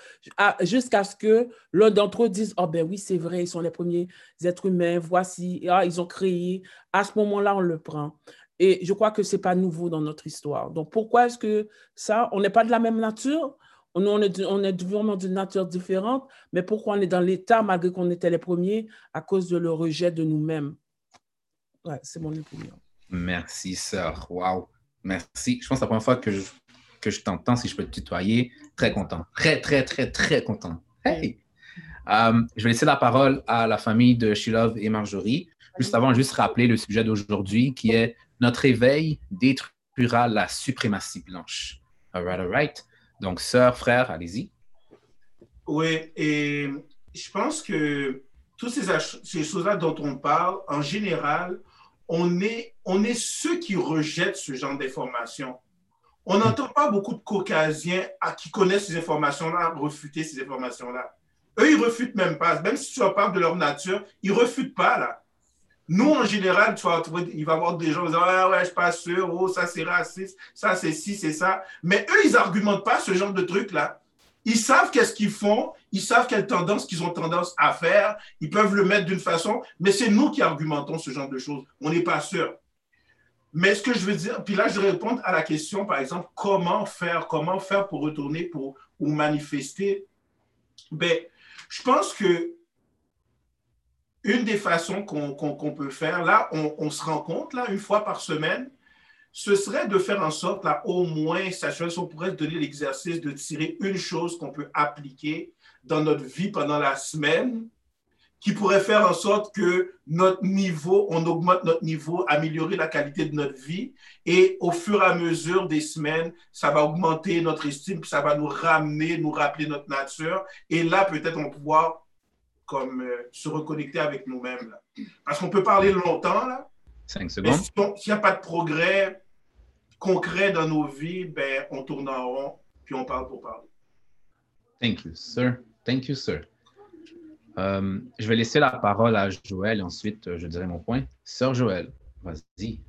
[0.60, 3.71] jusqu'à ce que l'un d'entre eux dise, oh ben oui, c'est vrai, ils sont les
[3.71, 4.07] premiers
[4.43, 6.63] êtres humains, voici, ah, ils ont créé.
[6.91, 8.17] À ce moment-là, on le prend.
[8.60, 10.71] Et je crois que ce n'est pas nouveau dans notre histoire.
[10.71, 13.55] Donc, pourquoi est-ce que ça, on n'est pas de la même nature?
[13.93, 17.91] On, est, on est vraiment d'une nature différente, mais pourquoi on est dans l'état malgré
[17.91, 20.75] qu'on était les premiers à cause de le rejet de nous-mêmes?
[21.86, 22.73] Ouais, c'est mon opinion.
[23.10, 24.27] Merci, sœur.
[24.29, 24.67] Wow.
[25.03, 25.60] Merci.
[25.62, 26.41] Je pense que c'est la première fois que je,
[27.01, 28.51] que je t'entends, si je peux te tutoyer.
[28.75, 29.25] Très content.
[29.36, 30.83] Très, très, très, très content.
[31.05, 31.39] Hey!
[32.10, 35.49] Euh, je vais laisser la parole à la famille de Shilov et Marjorie.
[35.77, 41.79] Juste avant, juste rappeler le sujet d'aujourd'hui qui est Notre éveil détruira la suprématie blanche.
[42.13, 42.86] All right, all right.
[43.19, 44.51] Donc, sœur, frère, allez-y.
[45.67, 46.69] Oui, et
[47.13, 48.23] je pense que
[48.57, 51.60] toutes ces, choses-là dont on parle, en général,
[52.07, 55.57] on est, on est ceux qui rejettent ce genre d'informations.
[56.25, 61.15] On n'entend pas beaucoup de caucasiens à, qui connaissent ces informations-là refuter ces informations-là.
[61.59, 62.61] Eux, ils refutent même pas.
[62.61, 65.23] Même si tu leur parles de leur nature, ils refutent pas, là.
[65.89, 68.49] Nous, en général, tu vas trouver, il va y avoir des gens qui dire Ah
[68.49, 71.63] ouais, je suis pas sûr, oh, ça c'est raciste, ça c'est ci, c'est ça.
[71.81, 74.01] Mais eux, ils argumentent pas ce genre de truc-là.
[74.47, 78.49] Ils savent qu'est-ce qu'ils font, ils savent quelle tendance qu'ils ont tendance à faire, ils
[78.49, 81.65] peuvent le mettre d'une façon, mais c'est nous qui argumentons ce genre de choses.
[81.81, 82.55] On n'est pas sûr.
[83.51, 85.99] Mais ce que je veux dire, puis là, je vais répondre à la question, par
[85.99, 90.05] exemple, comment faire, comment faire pour retourner pour, ou manifester?
[90.91, 91.17] Ben,
[91.67, 92.53] je pense que
[94.23, 97.79] une des façons qu'on qu'on peut faire, là, on, on se rend compte, là, une
[97.79, 98.71] fois par semaine,
[99.31, 102.55] ce serait de faire en sorte, là, au moins, s'assurer si on pourrait se donner
[102.55, 107.67] l'exercice de tirer une chose qu'on peut appliquer dans notre vie pendant la semaine,
[108.39, 113.25] qui pourrait faire en sorte que notre niveau, on augmente notre niveau, améliorer la qualité
[113.25, 113.93] de notre vie,
[114.25, 118.21] et au fur et à mesure des semaines, ça va augmenter notre estime, puis ça
[118.21, 122.07] va nous ramener, nous rappeler notre nature, et là, peut-être, on va pouvoir
[122.65, 124.75] comme euh, se reconnecter avec nous-mêmes.
[125.25, 126.69] Parce qu'on peut parler longtemps, là,
[127.07, 127.53] Cinq mais secondes.
[127.55, 129.23] si on- s'il n'y a pas de progrès
[129.97, 132.53] concret dans nos vies, ben, on tourne en rond,
[132.85, 133.67] puis on parle pour parler.
[134.79, 135.57] Thank you, sir.
[135.83, 136.45] Thank you, sir.
[137.57, 141.03] Euh, je vais laisser la parole à Joël et ensuite euh, je dirai mon point.
[141.23, 141.91] Sœur Joël,
[142.21, 142.79] vas-y.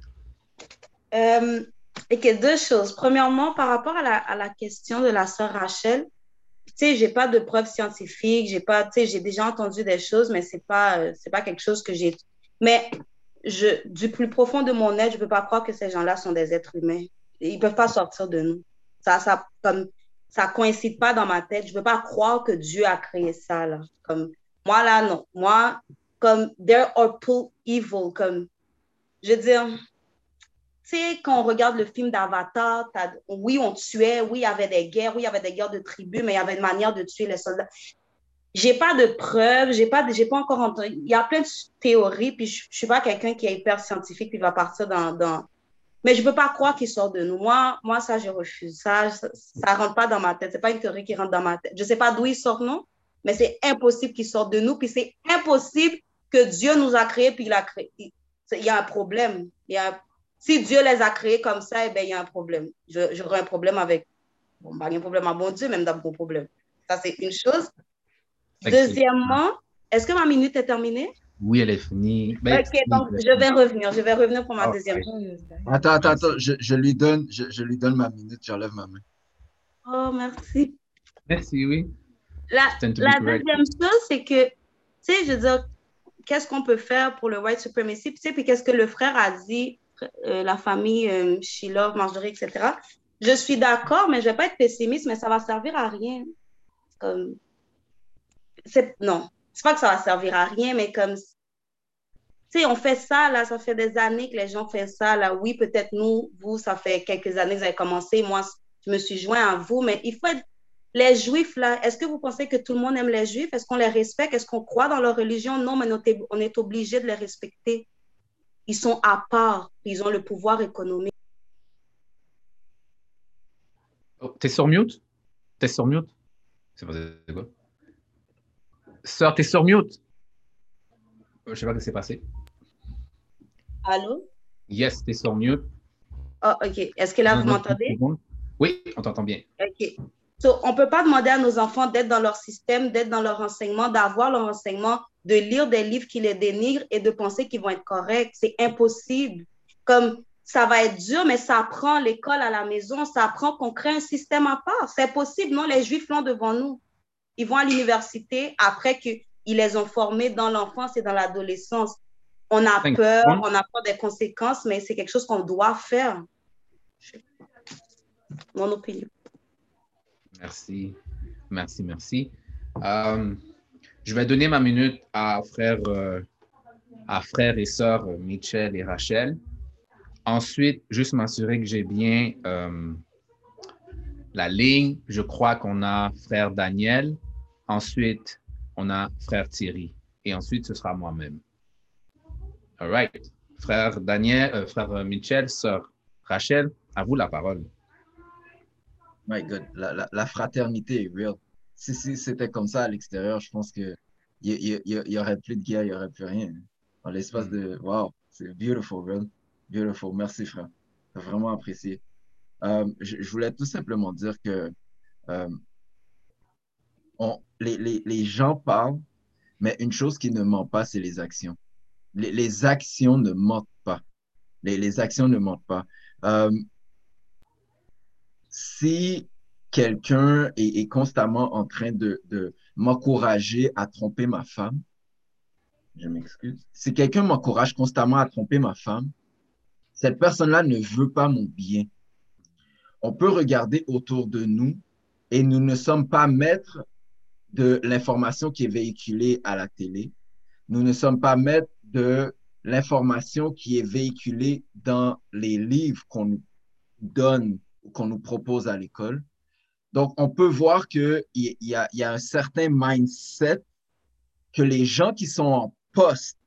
[1.14, 1.64] Euh,
[2.12, 2.94] ok, deux choses.
[2.94, 6.07] Premièrement, par rapport à la, à la question de la sœur Rachel,
[6.66, 9.98] tu sais, j'ai pas de preuves scientifiques, j'ai pas, tu sais, j'ai déjà entendu des
[9.98, 12.14] choses, mais c'est pas, euh, c'est pas quelque chose que j'ai.
[12.61, 12.90] Mais
[13.44, 16.53] du plus profond de mon être, je peux pas croire que ces gens-là sont des
[16.53, 17.05] êtres humains.
[17.40, 18.62] Ils peuvent pas sortir de nous.
[19.01, 19.88] Ça, ça, comme,
[20.29, 21.66] ça coïncide pas dans ma tête.
[21.66, 23.81] Je peux pas croire que Dieu a créé ça, là.
[24.03, 24.33] Comme,
[24.66, 25.27] moi, là, non.
[25.35, 25.81] Moi,
[26.18, 28.48] comme, there are people evil, comme,
[29.22, 29.66] je veux dire,
[30.88, 32.87] tu sais, quand on regarde le film d'Avatar,
[33.29, 35.70] oui, on tuait, oui, il y avait des guerres, oui, il y avait des guerres
[35.70, 37.68] de tribus, mais il y avait une manière de tuer les soldats.
[38.55, 40.89] J'ai pas de preuves, j'ai pas, j'ai pas encore entendu.
[40.89, 41.47] Il y a plein de
[41.81, 45.45] théories, puis je, je suis pas quelqu'un qui est hyper scientifique, puis va partir dans.
[46.05, 47.39] Mais je peux pas croire qu'il sort de nous.
[47.39, 48.81] Moi, moi, ça, je refuse.
[48.81, 50.53] Ça, ça, ça rentre pas dans ma tête.
[50.53, 51.73] C'est pas une théorie qui rentre dans ma tête.
[51.77, 52.85] Je sais pas d'où il sort, non,
[53.25, 55.97] mais c'est impossible qu'il sorte de nous, puis c'est impossible
[56.31, 57.93] que Dieu nous a créés, puis il a créé.
[57.99, 59.51] Il y a un problème.
[59.69, 60.01] Il y a
[60.39, 62.69] si Dieu les a créés comme ça, eh ben, il y a un problème.
[62.89, 64.07] J'aurais un problème avec
[64.61, 66.47] bon, pas de problème à bon Dieu, même dans bon problème.
[66.89, 67.71] Ça, c'est une chose.
[68.64, 69.51] Deuxièmement,
[69.90, 71.11] est-ce que ma minute est terminée?
[71.40, 72.37] Oui, elle est finie.
[72.42, 73.92] Ben, ok, donc je vais revenir.
[73.92, 75.38] Je vais revenir pour ma ah, deuxième chose.
[75.66, 76.38] Attends, attends, attends.
[76.38, 78.40] Je, je, lui donne, je, je lui donne ma minute.
[78.42, 78.99] J'enlève ma main.
[79.87, 80.77] Oh, merci.
[81.29, 81.87] Merci, oui.
[82.51, 84.53] La, la deuxième chose, c'est que, tu
[85.01, 85.68] sais, je veux dire,
[86.27, 88.14] qu'est-ce qu'on peut faire pour le white supremacy?
[88.14, 89.79] Tu sais, puis qu'est-ce que le frère a dit,
[90.27, 92.71] euh, la famille euh, Shiloh, Marjorie, etc.
[93.21, 95.88] Je suis d'accord, mais je ne vais pas être pessimiste, mais ça va servir à
[95.88, 96.25] rien.
[96.99, 97.37] Comme,
[99.00, 102.94] non, c'est pas que ça va servir à rien, mais comme, tu sais, on fait
[102.94, 105.35] ça, là, ça fait des années que les gens font ça, là.
[105.35, 108.22] Oui, peut-être nous, vous, ça fait quelques années que vous avez commencé.
[108.22, 108.42] Moi,
[108.87, 110.42] je me suis joint à vous, mais il faut être
[110.94, 113.50] les Juifs, là, est-ce que vous pensez que tout le monde aime les Juifs?
[113.52, 114.33] Est-ce qu'on les respecte?
[114.33, 115.59] Est-ce qu'on croit dans leur religion?
[115.59, 115.87] Non, mais
[116.31, 117.87] on est obligé de les respecter.
[118.66, 121.12] Ils sont à part, ils ont le pouvoir économique.
[124.20, 125.02] Oh, t'es sur mute?
[125.59, 126.09] T'es sur mute?
[126.74, 127.44] C'est quoi?
[129.09, 130.01] Sœur, t'es sur mute.
[131.47, 132.23] Je sais pas ce qui s'est passé.
[133.85, 134.29] Allô?
[134.68, 135.62] Yes, t'es sur mute.
[136.44, 136.79] Oh, OK.
[136.97, 137.99] Est-ce que là, vous m'entendez?
[138.59, 139.40] Oui, on t'entend bien.
[139.61, 139.97] OK.
[140.62, 143.40] on ne peut pas demander à nos enfants d'être dans leur système, d'être dans leur
[143.40, 147.61] enseignement, d'avoir leur enseignement, de lire des livres qui les dénigrent et de penser qu'ils
[147.61, 148.33] vont être corrects.
[148.35, 149.44] C'est impossible.
[149.85, 153.73] Comme ça va être dur, mais ça apprend l'école à la maison, ça apprend qu'on
[153.73, 154.88] crée un système à part.
[154.94, 155.66] C'est possible, non?
[155.66, 156.81] Les Juifs l'ont devant nous
[157.38, 161.94] ils vont à l'université après qu'ils les ont formés dans l'enfance et dans l'adolescence.
[162.51, 166.22] On a peur, on a peur des conséquences, mais c'est quelque chose qu'on doit faire.
[168.55, 169.09] Mon opinion.
[170.40, 170.94] Merci,
[171.51, 172.31] merci, merci.
[172.85, 173.35] Euh,
[174.05, 176.20] je vais donner ma minute à frère, euh,
[177.07, 179.38] à frère et sœur Michel et Rachel.
[180.24, 182.92] Ensuite, juste m'assurer que j'ai bien euh,
[184.35, 184.98] la ligne.
[185.09, 187.16] Je crois qu'on a frère Daniel,
[187.68, 188.40] Ensuite,
[188.76, 189.94] on a frère Thierry.
[190.24, 191.38] Et ensuite, ce sera moi-même.
[192.78, 193.33] All right.
[193.61, 195.92] Frère Daniel, euh, frère Michel, sœur
[196.24, 197.64] Rachel, à vous la parole.
[199.26, 201.35] My God, la, fraternité est real.
[201.74, 203.96] Si, si c'était comme ça à l'extérieur, je pense qu'il
[204.42, 206.52] n'y y, aurait plus de guerre, il n'y aurait plus rien.
[207.04, 207.78] Dans l'espace de.
[207.83, 209.26] Wow, c'est beautiful, real.
[209.68, 210.14] Beautiful.
[210.14, 210.68] Merci, frère.
[211.14, 212.00] Vraiment apprécié.
[212.64, 214.72] Euh, je, voulais tout simplement dire que
[215.28, 215.48] euh,
[217.61, 219.00] les, gens parlent,
[219.61, 221.57] mais une chose qui ne ment pas, c'est les actions.
[222.14, 224.00] Les, actions ne mentent pas.
[224.62, 225.85] Les, actions ne mentent pas.
[226.24, 226.50] Euh,
[228.48, 229.28] si
[229.70, 232.22] quelqu'un est, constamment en train de,
[232.76, 234.81] m'encourager à tromper ma femme,
[235.96, 239.11] je m'excuse, si quelqu'un m'encourage constamment à tromper ma femme,
[239.94, 241.85] cette personne-là ne veut pas mon bien.
[243.02, 244.78] On peut regarder autour de nous
[245.33, 246.85] et nous ne sommes pas maîtres
[247.53, 250.13] de l'information qui est véhiculée à la télé.
[250.69, 252.35] Nous ne sommes pas maîtres de
[252.65, 256.43] l'information qui est véhiculée dans les livres qu'on nous
[257.01, 259.23] donne ou qu'on nous propose à l'école.
[259.93, 263.63] Donc, on peut voir qu'il y, y, a un certain mindset
[264.53, 266.39] que les gens qui sont en poste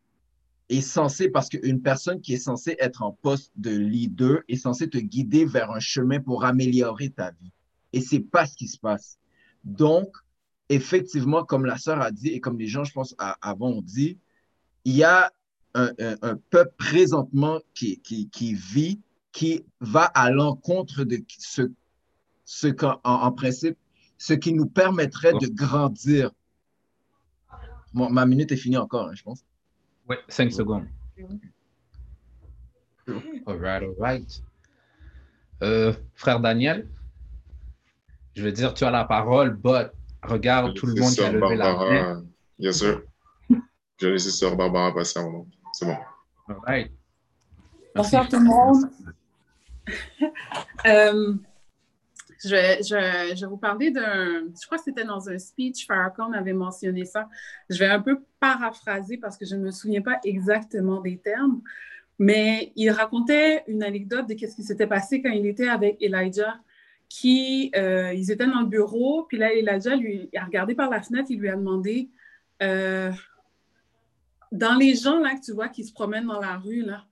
[0.70, 4.90] est censé, parce qu'une personne qui est censée être en poste de leader est censée
[4.90, 7.52] te guider vers un chemin pour améliorer ta vie.
[7.94, 9.18] Et c'est pas ce qui se passe.
[9.64, 10.16] Donc,
[10.72, 14.18] effectivement, comme la sœur a dit et comme les gens, je pense, avant ont dit,
[14.86, 15.32] il y a
[15.74, 15.92] un,
[16.50, 21.72] peuple présentement qui, qui, vit, qui va à l'encontre de ce,
[22.46, 23.78] ce qu'en en principe,
[24.18, 26.32] ce qui nous permettrait de grandir.
[27.94, 29.46] ma minute est finie encore, hein, je pense.
[30.10, 30.86] Oui, cinq secondes.
[33.46, 34.44] All right, all right.
[35.64, 36.88] Euh, frère Daniel,
[38.36, 39.92] je veux dire, tu as la parole, but
[40.24, 42.26] Regarde tout le monde qui a levé la main.
[42.60, 43.02] Bien sûr.
[44.00, 45.48] Je laisse Sœur Barbara passer un moment.
[45.74, 45.98] C'est bon.
[46.48, 46.92] All right.
[47.96, 48.90] Bonsoir tout le monde.
[50.86, 51.34] euh,
[52.44, 54.44] je, je, je, vais vous parler d'un.
[54.60, 57.30] Je crois que c'était dans un speech, Farrakhan avait mentionné ça.
[57.70, 61.62] Je vais un peu paraphraser parce que je ne me souviens pas exactement des termes,
[62.18, 66.60] mais il racontait une anecdote de ce qui s'était passé quand il était avec Elijah
[67.12, 71.02] qui, euh, ils étaient dans le bureau, puis là, Elijah lui a regardé par la
[71.02, 72.08] fenêtre, il lui a demandé,
[72.64, 73.12] euh,
[74.50, 77.04] dans les gens là que tu vois qui se promènent dans la rue, là,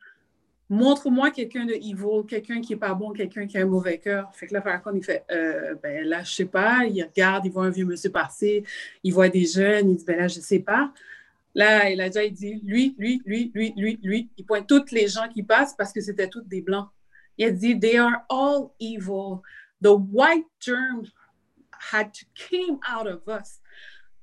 [0.70, 4.34] montre-moi quelqu'un de evil, quelqu'un qui est pas bon, quelqu'un qui a un mauvais cœur.
[4.34, 7.52] Fait que là, Farrakhan, il fait, euh, ben là, je sais pas, il regarde, il
[7.52, 8.64] voit un vieux monsieur passer,
[9.04, 10.94] il voit des jeunes, il dit, ben là, je sais pas.
[11.54, 15.28] Là, Elijah, il dit, lui, lui, lui, lui, lui, lui, il pointe toutes les gens
[15.28, 16.88] qui passent parce que c'était toutes des blancs.
[17.38, 19.42] Il a dit, they are all evil.
[19.82, 21.06] The white germ
[21.92, 23.60] had to came out of us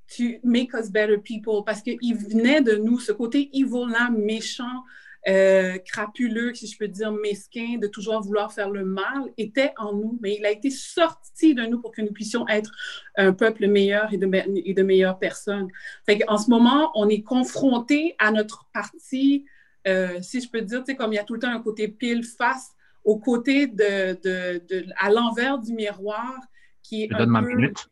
[0.09, 4.83] to make us better people parce qu'il venait de nous, ce côté evil-là, méchant,
[5.27, 9.93] euh, crapuleux, si je peux dire, mesquin, de toujours vouloir faire le mal, était en
[9.93, 12.71] nous, mais il a été sorti de nous pour que nous puissions être
[13.17, 14.29] un peuple meilleur et de,
[14.65, 15.67] et de meilleures personnes.
[16.05, 19.45] Fait en ce moment, on est confronté à notre partie,
[19.87, 22.23] euh, si je peux dire, comme il y a tout le temps un côté pile
[22.23, 22.76] face
[23.07, 26.35] au côté de, de, de à l'envers du miroir
[26.83, 27.89] qui est je donne ma minute.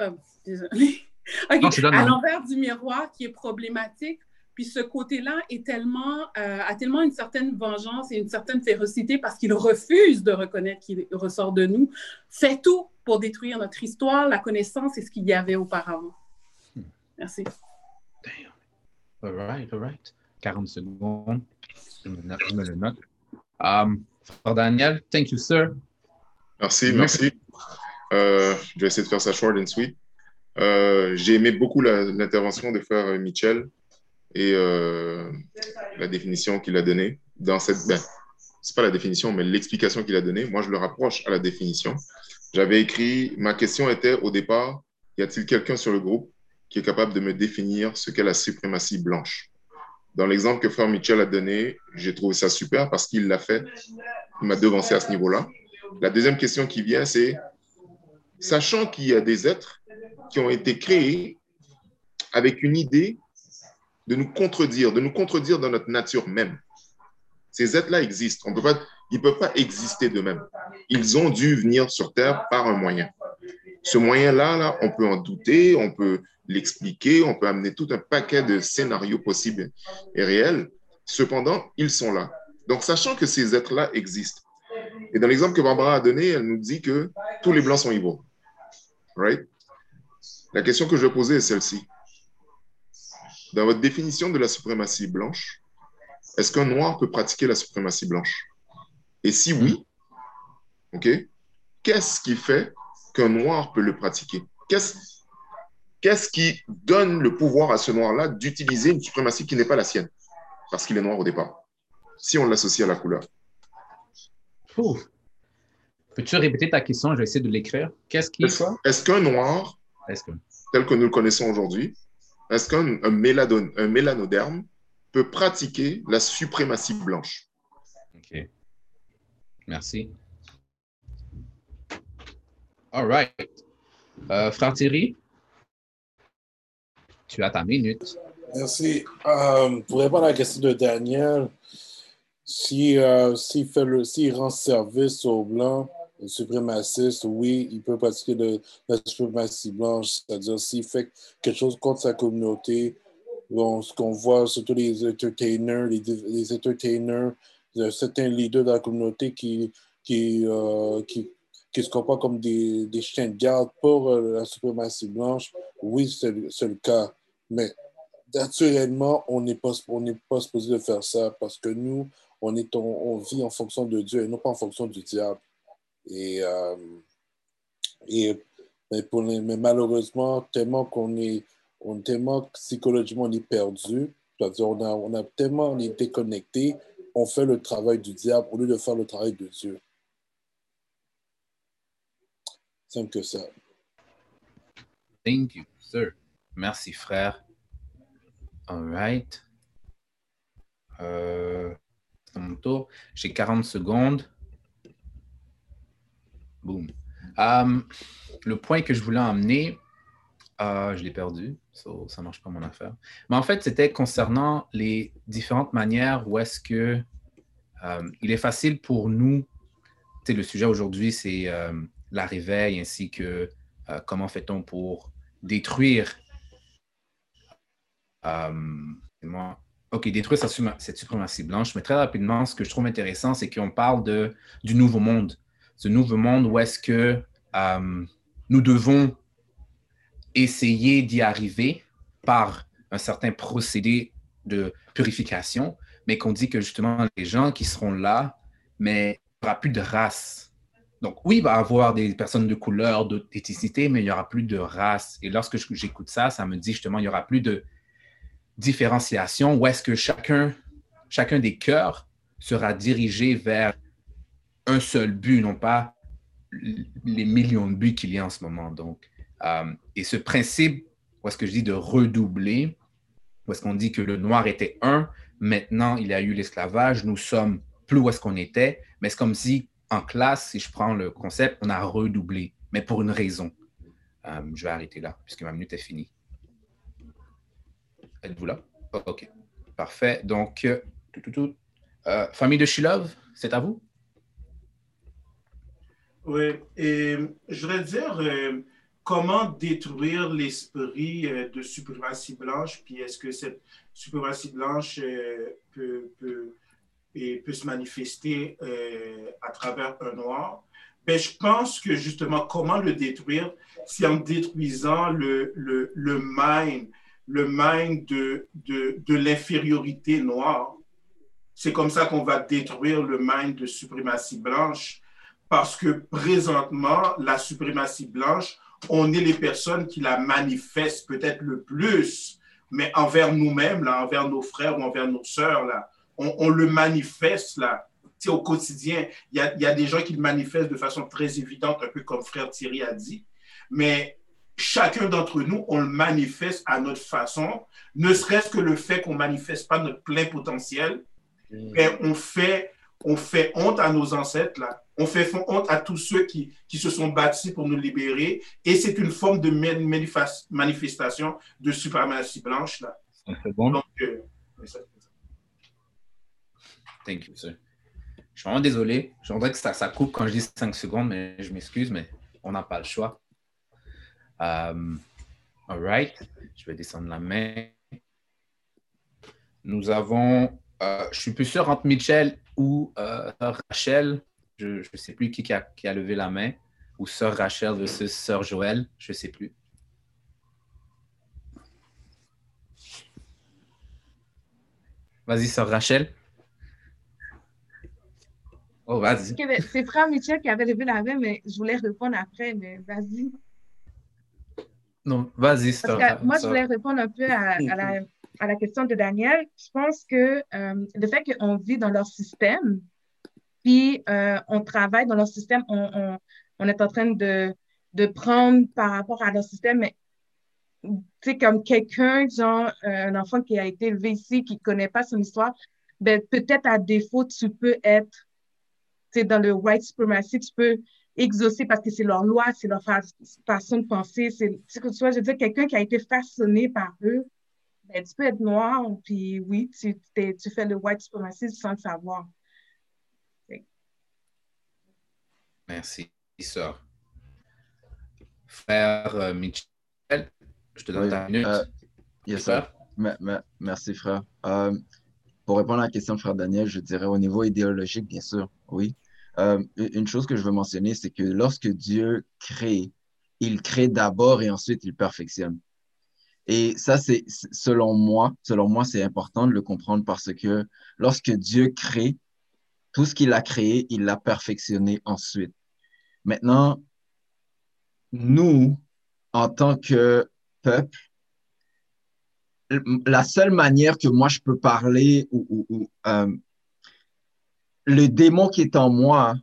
[0.00, 1.00] Oh, désolé.
[1.48, 4.20] à l'envers du miroir qui est problématique
[4.54, 9.18] puis ce côté-là est tellement, euh, a tellement une certaine vengeance et une certaine férocité
[9.18, 11.90] parce qu'il refuse de reconnaître qu'il ressort de nous,
[12.28, 16.14] fait tout pour détruire notre histoire, la connaissance et ce qu'il y avait auparavant.
[17.18, 17.44] Merci.
[18.22, 18.52] Damn.
[19.22, 20.14] All right, all right.
[20.40, 21.40] 40 secondes.
[22.04, 22.98] Je me, le note.
[23.60, 24.04] Um,
[24.44, 25.70] Daniel, thank you, sir.
[26.60, 27.32] Merci, merci.
[28.12, 29.96] Euh, je vais essayer de faire ça short and sweet.
[30.58, 33.68] Euh, J'ai aimé beaucoup l'intervention de frère Michel
[34.34, 35.30] et euh,
[35.98, 37.86] la définition qu'il a donnée dans cette.
[37.88, 37.98] Ben,
[38.62, 40.46] c'est pas la définition, mais l'explication qu'il a donnée.
[40.46, 41.94] Moi, je le rapproche à la définition.
[42.54, 44.82] J'avais écrit, ma question était au départ,
[45.18, 46.32] y a-t-il quelqu'un sur le groupe
[46.70, 49.50] qui est capable de me définir ce qu'est la suprématie blanche?
[50.14, 53.64] Dans l'exemple que Frère Mitchell a donné, j'ai trouvé ça super parce qu'il l'a fait.
[54.42, 55.48] Il m'a devancé à ce niveau-là.
[56.00, 57.36] La deuxième question qui vient, c'est,
[58.38, 59.80] sachant qu'il y a des êtres
[60.30, 61.38] qui ont été créés
[62.32, 63.18] avec une idée
[64.06, 66.58] de nous contredire, de nous contredire dans notre nature même.
[67.50, 68.50] Ces êtres-là existent.
[68.50, 68.54] On
[69.10, 70.42] ils ne peuvent pas exister d'eux-mêmes.
[70.88, 73.08] Ils ont dû venir sur Terre par un moyen.
[73.82, 77.98] Ce moyen-là, là, on peut en douter, on peut l'expliquer, on peut amener tout un
[77.98, 79.70] paquet de scénarios possibles
[80.14, 80.70] et réels.
[81.04, 82.32] Cependant, ils sont là.
[82.68, 84.42] Donc, sachant que ces êtres-là existent,
[85.12, 87.10] et dans l'exemple que Barbara a donné, elle nous dit que
[87.42, 88.18] tous les blancs sont evil.
[89.16, 89.48] Right?
[90.52, 91.86] La question que je vais poser est celle-ci.
[93.52, 95.60] Dans votre définition de la suprématie blanche,
[96.36, 98.46] est-ce qu'un noir peut pratiquer la suprématie blanche?
[99.22, 99.84] Et si oui,
[100.92, 101.08] ok,
[101.82, 102.72] qu'est-ce qui fait
[103.14, 104.42] qu'un noir peut le pratiquer?
[106.30, 110.08] Qui donne le pouvoir à ce noir-là d'utiliser une suprématie qui n'est pas la sienne?
[110.70, 111.64] Parce qu'il est noir au départ.
[112.18, 113.22] Si on l'associe à la couleur.
[116.14, 117.12] Peux-tu répéter ta question?
[117.12, 117.90] Je vais essayer de l'écrire.
[118.08, 118.44] Qu'est-ce qui.
[118.44, 119.78] Est-ce qu'un noir,
[120.72, 121.94] tel que nous le connaissons aujourd'hui,
[122.50, 124.64] est-ce qu'un un mélanoderme
[125.12, 127.48] peut pratiquer la suprématie blanche?
[128.14, 128.48] OK.
[129.66, 130.10] Merci.
[132.92, 133.32] All right.
[134.30, 135.16] Euh, frère Thierry,
[137.34, 138.16] tu as ta minute.
[138.54, 139.04] Merci.
[139.26, 141.48] Euh, pour répondre à la question de Daniel,
[142.44, 145.88] si, euh, s'il, le, s'il rend service aux Blancs,
[146.26, 151.10] suprémaciste, oui, il peut pratiquer de, la suprématie blanche, c'est-à-dire s'il fait
[151.42, 152.96] quelque chose contre sa communauté,
[153.50, 157.32] bon, ce qu'on voit, surtout les entertainers, les, les entertainers,
[157.90, 159.72] certains leaders de la communauté qui,
[160.02, 161.30] qui, euh, qui,
[161.72, 166.30] qui, se comportent comme des, des chiens de garde pour la suprématie blanche, oui, c'est,
[166.30, 167.12] le cas.
[167.50, 167.72] Mais
[168.34, 169.72] naturellement, on n'est pas,
[170.28, 172.08] pas supposé de faire ça parce que nous,
[172.40, 175.40] on, est, on vit en fonction de Dieu et non pas en fonction du diable.
[176.06, 176.76] Et, euh,
[178.06, 178.38] et
[178.90, 181.44] mais, pour mais malheureusement, tellement qu'on est,
[181.80, 186.76] on, tellement psychologiquement est perdu, c'est-à-dire on a, on a tellement on est déconnecté,
[187.14, 189.80] on fait le travail du diable au lieu de faire le travail de Dieu.
[192.88, 193.40] Simple que ça.
[195.24, 196.12] Thank you, sir.
[196.56, 197.44] Merci, frère.
[198.68, 199.44] All right.
[201.00, 201.74] Euh,
[202.32, 202.88] c'est mon tour.
[203.14, 204.30] J'ai 40 secondes.
[206.62, 206.88] Boom.
[207.36, 207.88] Um,
[208.44, 209.78] le point que je voulais emmener,
[210.60, 212.94] uh, je l'ai perdu, ça ne marche pas mon affaire.
[213.28, 217.02] Mais en fait, c'était concernant les différentes manières où est-ce que
[217.82, 219.44] um, il est facile pour nous,
[220.28, 221.52] le sujet aujourd'hui, c'est
[222.10, 223.50] la réveil ainsi que
[224.06, 226.16] comment fait-on pour détruire
[228.24, 230.38] OK, détruire
[230.78, 231.74] cette suprématie blanche.
[231.74, 235.36] Mais très rapidement, ce que je trouve intéressant, c'est qu'on parle de, du nouveau monde
[235.76, 237.22] ce nouveau monde où est-ce que
[237.54, 238.04] euh,
[238.48, 239.16] nous devons
[240.34, 241.84] essayer d'y arriver
[242.24, 244.12] par un certain procédé
[244.46, 248.38] de purification, mais qu'on dit que justement les gens qui seront là,
[248.78, 250.52] mais il n'y aura plus de race.
[251.02, 254.28] Donc oui, il va y avoir des personnes de couleur, d'éthicité, mais il n'y aura
[254.28, 255.18] plus de race.
[255.22, 257.64] Et lorsque j'écoute ça, ça me dit justement, il n'y aura plus de
[258.58, 260.54] différenciation où est-ce que chacun,
[261.08, 263.74] chacun des cœurs sera dirigé vers
[264.66, 265.94] un seul but, non pas
[267.04, 268.70] les millions de buts qu'il y a en ce moment.
[268.70, 269.10] Donc,
[269.44, 270.86] euh, et ce principe,
[271.22, 272.76] où est-ce que je dis de redoubler,
[273.46, 275.08] où est-ce qu'on dit que le noir était un,
[275.40, 279.18] maintenant il y a eu l'esclavage, nous sommes plus où est-ce qu'on était, mais c'est
[279.18, 283.10] comme si en classe, si je prends le concept, on a redoublé, mais pour une
[283.10, 283.52] raison.
[284.26, 286.10] Euh, je vais arrêter là, puisque ma minute est finie.
[288.24, 288.58] Êtes-vous là?
[289.04, 289.28] OK.
[289.76, 290.22] Parfait.
[290.24, 290.80] Donc, euh,
[292.06, 293.82] euh, famille de Shilov, c'est à vous?
[296.24, 297.16] Oui, et
[297.50, 298.18] je voudrais dire
[299.02, 303.60] comment détruire l'esprit de suprématie blanche, puis est-ce que cette
[303.92, 305.00] suprématie blanche
[305.74, 306.10] peut,
[307.14, 308.56] se manifester
[309.42, 310.64] à travers un noir?
[311.06, 313.52] Ben, je pense que justement, comment le détruire,
[313.84, 316.88] c'est en détruisant le, le, le mind,
[317.26, 320.74] le mind de, de, de l'infériorité noire.
[321.54, 325.00] C'est comme ça qu'on va détruire le mind de suprématie blanche,
[325.48, 328.56] parce que présentement, la suprématie blanche,
[328.88, 334.28] on est les personnes qui la manifestent peut-être le plus, mais envers nous-mêmes, là, envers
[334.28, 337.86] nos frères ou envers nos sœurs, là, on, on le manifeste là
[338.28, 341.06] au quotidien, il y, a, il y, a, des gens qui le manifestent de façon
[341.06, 343.24] très évidente, un peu comme frère Thierry a dit,
[343.70, 344.18] mais
[344.56, 349.14] chacun d'entre nous, on le manifeste à notre façon, ne serait-ce que le fait qu'on
[349.14, 351.04] ne manifeste pas notre plein potentiel,
[351.50, 351.70] mmh.
[351.72, 352.72] mais on fait,
[353.04, 354.80] on fait honte à nos ancêtres, là.
[354.96, 358.42] On fait honte à tous ceux qui, qui se sont bâtis pour nous libérer.
[358.64, 359.50] Et c'est une forme de
[360.50, 362.80] manifestation de suprématie blanche.
[362.80, 362.96] Là.
[363.42, 363.70] C'est bon.
[363.70, 364.22] Donc, euh,
[367.04, 367.56] Thank you, sir.
[368.34, 369.12] Je suis vraiment désolé.
[369.22, 372.08] Je voudrais que ça, ça coupe quand je dis 5 secondes, mais je m'excuse, mais
[372.42, 373.20] on n'a pas le choix.
[374.40, 375.00] Um,
[375.68, 376.12] all right.
[376.56, 377.66] Je vais descendre la main.
[379.64, 383.32] Nous avons, euh, je suis plus sûr entre Michel ou euh,
[383.68, 384.20] Rachel.
[384.58, 386.52] Je ne sais plus qui, qui, a, qui, a, levé la main.
[386.98, 388.86] Ou sœur Rachel versus sœur Joël.
[388.98, 389.52] Je ne sais plus.
[395.26, 396.12] Vas-y, sœur Rachel.
[398.86, 399.34] Oh, vas-y.
[399.62, 403.32] C'est frère Michel qui avait levé la main, mais je voulais répondre après, mais vas-y.
[405.04, 405.74] Non, vas-y.
[406.22, 408.00] Moi, je voulais répondre un peu à, la,
[408.40, 409.46] à la, question de Daniel.
[409.56, 412.80] Je pense que euh, le fait qu'on vit dans leur système,
[413.62, 416.18] puis euh, on travaille dans leur système, on, on,
[416.58, 417.54] on, est en train de,
[417.92, 419.94] de prendre par rapport à leur système, mais
[420.82, 420.90] tu
[421.22, 424.88] sais, comme quelqu'un, genre euh, un enfant qui a été élevé ici, qui ne connaît
[424.88, 425.54] pas son histoire,
[426.00, 428.26] ben, peut-être à défaut, tu peux être
[429.24, 430.78] dans le white supremacy, tu peux
[431.16, 434.30] exaucer parce que c'est leur loi, c'est leur façon de penser.
[434.30, 437.24] C'est, tu vois, je veux dire, quelqu'un qui a été façonné par eux,
[437.84, 441.76] ben, tu peux être noir, puis oui, tu, tu fais le white supremacy sans le
[441.76, 442.26] savoir.
[445.68, 446.10] Merci,
[446.40, 446.84] sœur.
[448.46, 450.30] Frère euh, Michel,
[450.74, 451.46] je te donne ta minute.
[451.46, 451.64] Euh,
[452.26, 452.50] yes,
[453.60, 454.22] merci, frère.
[454.44, 454.76] Euh,
[455.46, 458.50] pour répondre à la question de frère Daniel, je dirais au niveau idéologique, bien sûr,
[458.68, 458.94] oui.
[459.38, 462.92] Euh, une chose que je veux mentionner, c'est que lorsque Dieu crée,
[463.40, 465.58] il crée d'abord et ensuite il perfectionne.
[466.46, 470.64] Et ça, c'est selon moi, selon moi, c'est important de le comprendre parce que
[470.98, 472.16] lorsque Dieu crée,
[472.92, 475.54] tout ce qu'il a créé, il l'a perfectionné ensuite.
[476.24, 476.80] Maintenant,
[478.12, 478.78] nous,
[479.32, 480.30] en tant que
[480.62, 480.98] peuple,
[483.06, 486.36] la seule manière que moi je peux parler ou, euh,
[487.84, 489.34] le démon qui est en moi,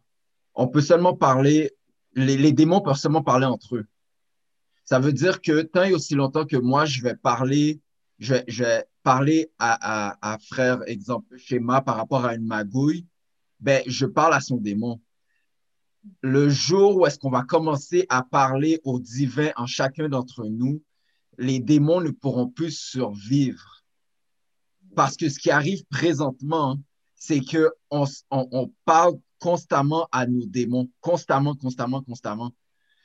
[0.53, 1.71] on peut seulement parler,
[2.15, 3.85] les, démons peuvent seulement parler entre eux.
[4.85, 7.79] Ça veut dire que tant et aussi longtemps que moi, je vais parler,
[8.19, 13.05] je, vais parler à, frère, exemple, schéma par rapport à une magouille,
[13.59, 14.99] ben, je parle à son démon.
[16.21, 20.81] Le jour où est-ce qu'on va commencer à parler au divin en chacun d'entre nous,
[21.37, 23.83] les démons ne pourront plus survivre.
[24.95, 26.77] Parce que ce qui arrive présentement,
[27.23, 32.51] c'est que on, on, parle constamment à nos démons, constamment, constamment, constamment.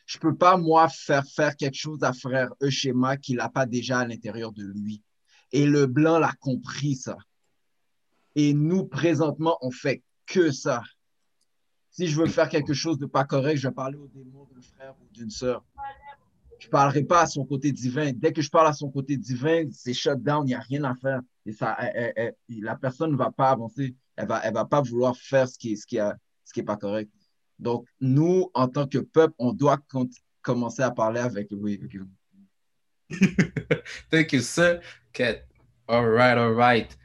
[0.07, 3.99] Je peux pas, moi, faire faire quelque chose à frère Euschema qu'il n'a pas déjà
[3.99, 5.03] à l'intérieur de lui.
[5.53, 7.19] Et le blanc l'a compris, ça.
[8.35, 10.83] Et nous, présentement, on fait que ça.
[11.91, 14.63] Si je veux faire quelque chose de pas correct, je vais parler au démon d'un
[14.63, 15.63] frère ou d'une sœur.
[16.59, 18.13] Je ne parlerai pas à son côté divin.
[18.15, 20.85] Dès que je parle à son côté divin, c'est shut down, il n'y a rien
[20.85, 21.21] à faire.
[21.45, 21.77] Et ça,
[22.49, 25.73] la personne ne va pas avancer elle va, elle va pas vouloir faire ce qui,
[25.73, 27.11] est, ce, qui a, ce qui est pas correct.
[27.59, 29.79] Donc, nous, en tant que peuple, on doit
[30.43, 31.81] commencer à parler avec lui.
[34.11, 34.81] Thank you, sir.
[35.11, 35.43] Okay.
[35.89, 36.97] All right, all right.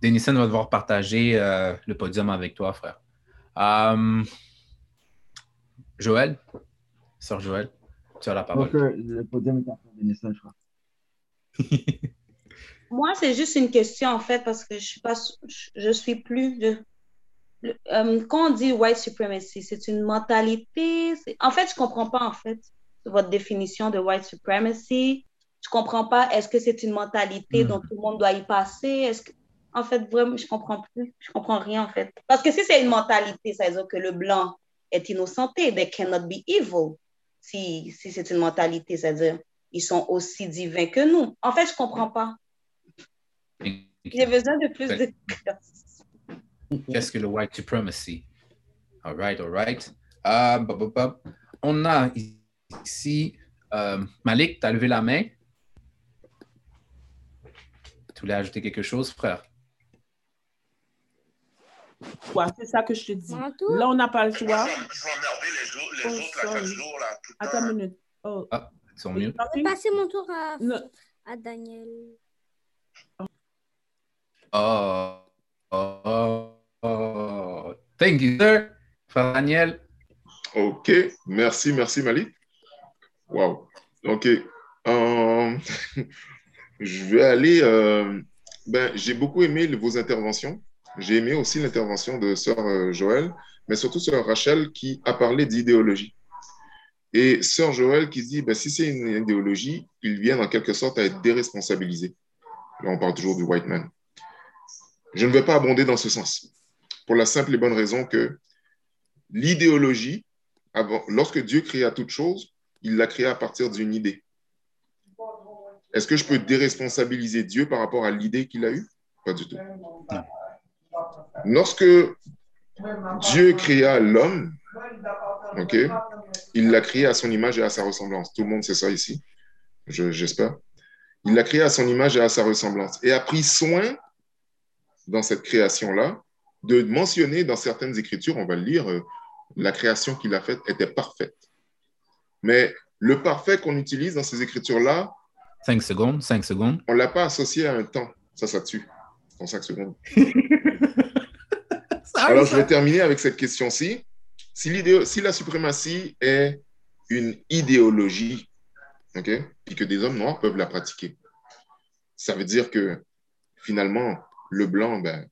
[0.00, 3.00] Denison va devoir partager euh, le podium avec toi, frère.
[3.56, 4.24] Um,
[5.98, 6.38] Joël,
[7.18, 7.70] Sœur Joël,
[8.20, 8.70] tu as la parole.
[8.72, 10.54] Le podium est à Vanessa, je crois.
[12.90, 15.14] Moi, c'est juste une question, en fait, parce que je suis pas,
[15.74, 16.84] je suis plus le-
[17.92, 21.14] euh, quand on dit white supremacy, c'est une mentalité.
[21.16, 22.58] c'est- En fait, je comprends pas, en fait,
[23.04, 25.26] votre définition de white supremacy.
[25.60, 27.68] Je comprends pas, est-ce que c'est une mentalité Hmm.
[27.68, 28.88] dont tout le monde doit y passer?
[28.88, 29.32] Est-ce que,
[29.74, 31.12] en fait, vraiment, je comprends plus.
[31.18, 32.12] Je comprends rien, en fait.
[32.28, 34.56] Parce que si c'est une mentalité, ça veut dire que le blanc
[34.92, 35.74] est innocenté.
[35.74, 36.94] They cannot be evil.
[37.40, 39.38] Si, si c'est une mentalité, c'est-à-dire
[39.72, 41.36] ils sont aussi divins que nous.
[41.42, 42.34] En fait, je comprends pas.
[43.60, 45.12] J'ai besoin de plus de
[46.92, 48.24] Qu'est-ce que le white supremacy?
[49.04, 49.94] All right, all right.
[50.26, 51.28] Euh, bop, bop, bop.
[51.62, 52.10] On a
[52.84, 53.36] ici
[53.72, 55.24] euh, Malik, tu as levé la main.
[58.14, 59.44] Tu voulais ajouter quelque chose, frère?
[62.34, 63.32] Ouais, c'est ça que je te dis.
[63.32, 64.46] Là, on n'a pas le choix.
[64.46, 66.66] Ils vont emmerder les autres, les Oh, autres là, chaque sorry.
[66.66, 67.98] jour, là, tout le Attends une minute.
[68.24, 68.48] Oh.
[68.50, 69.32] Ah, ils sont mieux.
[69.54, 71.88] Je vais passer mon tour à Daniel.
[74.52, 75.20] Oh,
[75.70, 77.74] oh, oh.
[77.98, 78.70] Thank you, sir.
[79.14, 79.80] Daniel.
[80.54, 80.90] OK.
[81.26, 82.28] Merci, merci, Malik.
[83.28, 83.68] Wow.
[84.04, 84.26] OK.
[84.86, 85.58] Euh,
[86.80, 87.60] je vais aller.
[87.62, 88.20] euh,
[88.66, 90.62] ben, j'ai beaucoup aimé vos interventions.
[90.98, 93.32] J'ai aimé aussi l'intervention de Sœur euh, Joël,
[93.68, 96.14] mais surtout Sœur Rachel qui a parlé d'idéologie.
[97.12, 100.98] Et Sœur Joël qui dit ben, si c'est une idéologie, ils viennent en quelque sorte
[100.98, 102.14] à être déresponsabilisés.
[102.82, 103.88] Là, on parle toujours du white man.
[105.14, 106.52] Je ne vais pas abonder dans ce sens,
[107.06, 108.38] pour la simple et bonne raison que
[109.30, 110.24] l'idéologie,
[111.08, 114.22] lorsque Dieu créa toute chose, il l'a créée à partir d'une idée.
[115.92, 118.86] Est-ce que je peux déresponsabiliser Dieu par rapport à l'idée qu'il a eue?
[119.24, 119.58] Pas du tout.
[121.44, 121.84] Lorsque
[123.20, 124.52] Dieu créa l'homme,
[126.54, 128.32] il l'a créé à son image et à sa ressemblance.
[128.34, 129.22] Tout le monde sait ça ici,
[129.86, 130.56] je- j'espère.
[131.24, 133.96] Il l'a créé à son image et à sa ressemblance et a pris soin
[135.08, 136.22] dans cette création-là
[136.64, 139.00] de mentionner dans certaines écritures, on va le lire, euh,
[139.56, 141.36] la création qu'il a faite était parfaite.
[142.42, 145.12] Mais le parfait qu'on utilise dans ces écritures-là,
[145.66, 146.80] 5 secondes, 5 secondes.
[146.88, 148.08] on ne l'a pas associé à un temps.
[148.34, 148.86] Ça, ça tue.
[149.40, 149.94] En 5 secondes.
[152.14, 154.04] Alors, je vais terminer avec cette question-ci.
[154.54, 154.70] Si,
[155.04, 156.60] si la suprématie est
[157.10, 158.48] une idéologie,
[159.16, 161.16] OK, et que des hommes noirs peuvent la pratiquer,
[162.16, 163.02] ça veut dire que
[163.56, 164.18] finalement,
[164.50, 165.28] le blanc, ben,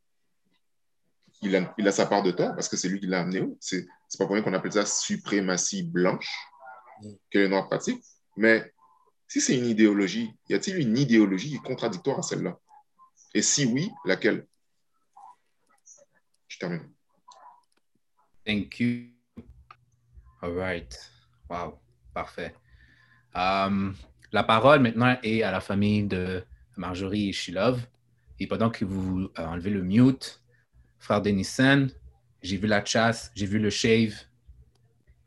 [1.42, 3.40] il, a, il a sa part de tort parce que c'est lui qui l'a amené
[3.40, 3.56] où?
[3.60, 3.86] C'est
[4.18, 6.30] pas pour rien qu'on appelle ça suprématie blanche
[7.30, 8.04] que les noirs pratiquent.
[8.36, 8.72] Mais
[9.28, 12.58] si c'est une idéologie, y a-t-il une idéologie contradictoire à celle-là?
[13.34, 14.46] Et si oui, laquelle?
[16.48, 16.88] Je termine.
[18.46, 19.08] Thank you.
[20.40, 20.94] All right.
[21.50, 21.78] Wow.
[22.14, 22.54] Parfait.
[23.34, 23.94] Um,
[24.32, 26.44] la parole maintenant est à la famille de
[26.76, 27.80] Marjorie Shilov.
[28.38, 30.42] Et pendant que vous enlevez le mute,
[30.98, 31.88] frère Denison,
[32.42, 34.14] j'ai vu la chasse, j'ai vu le shave.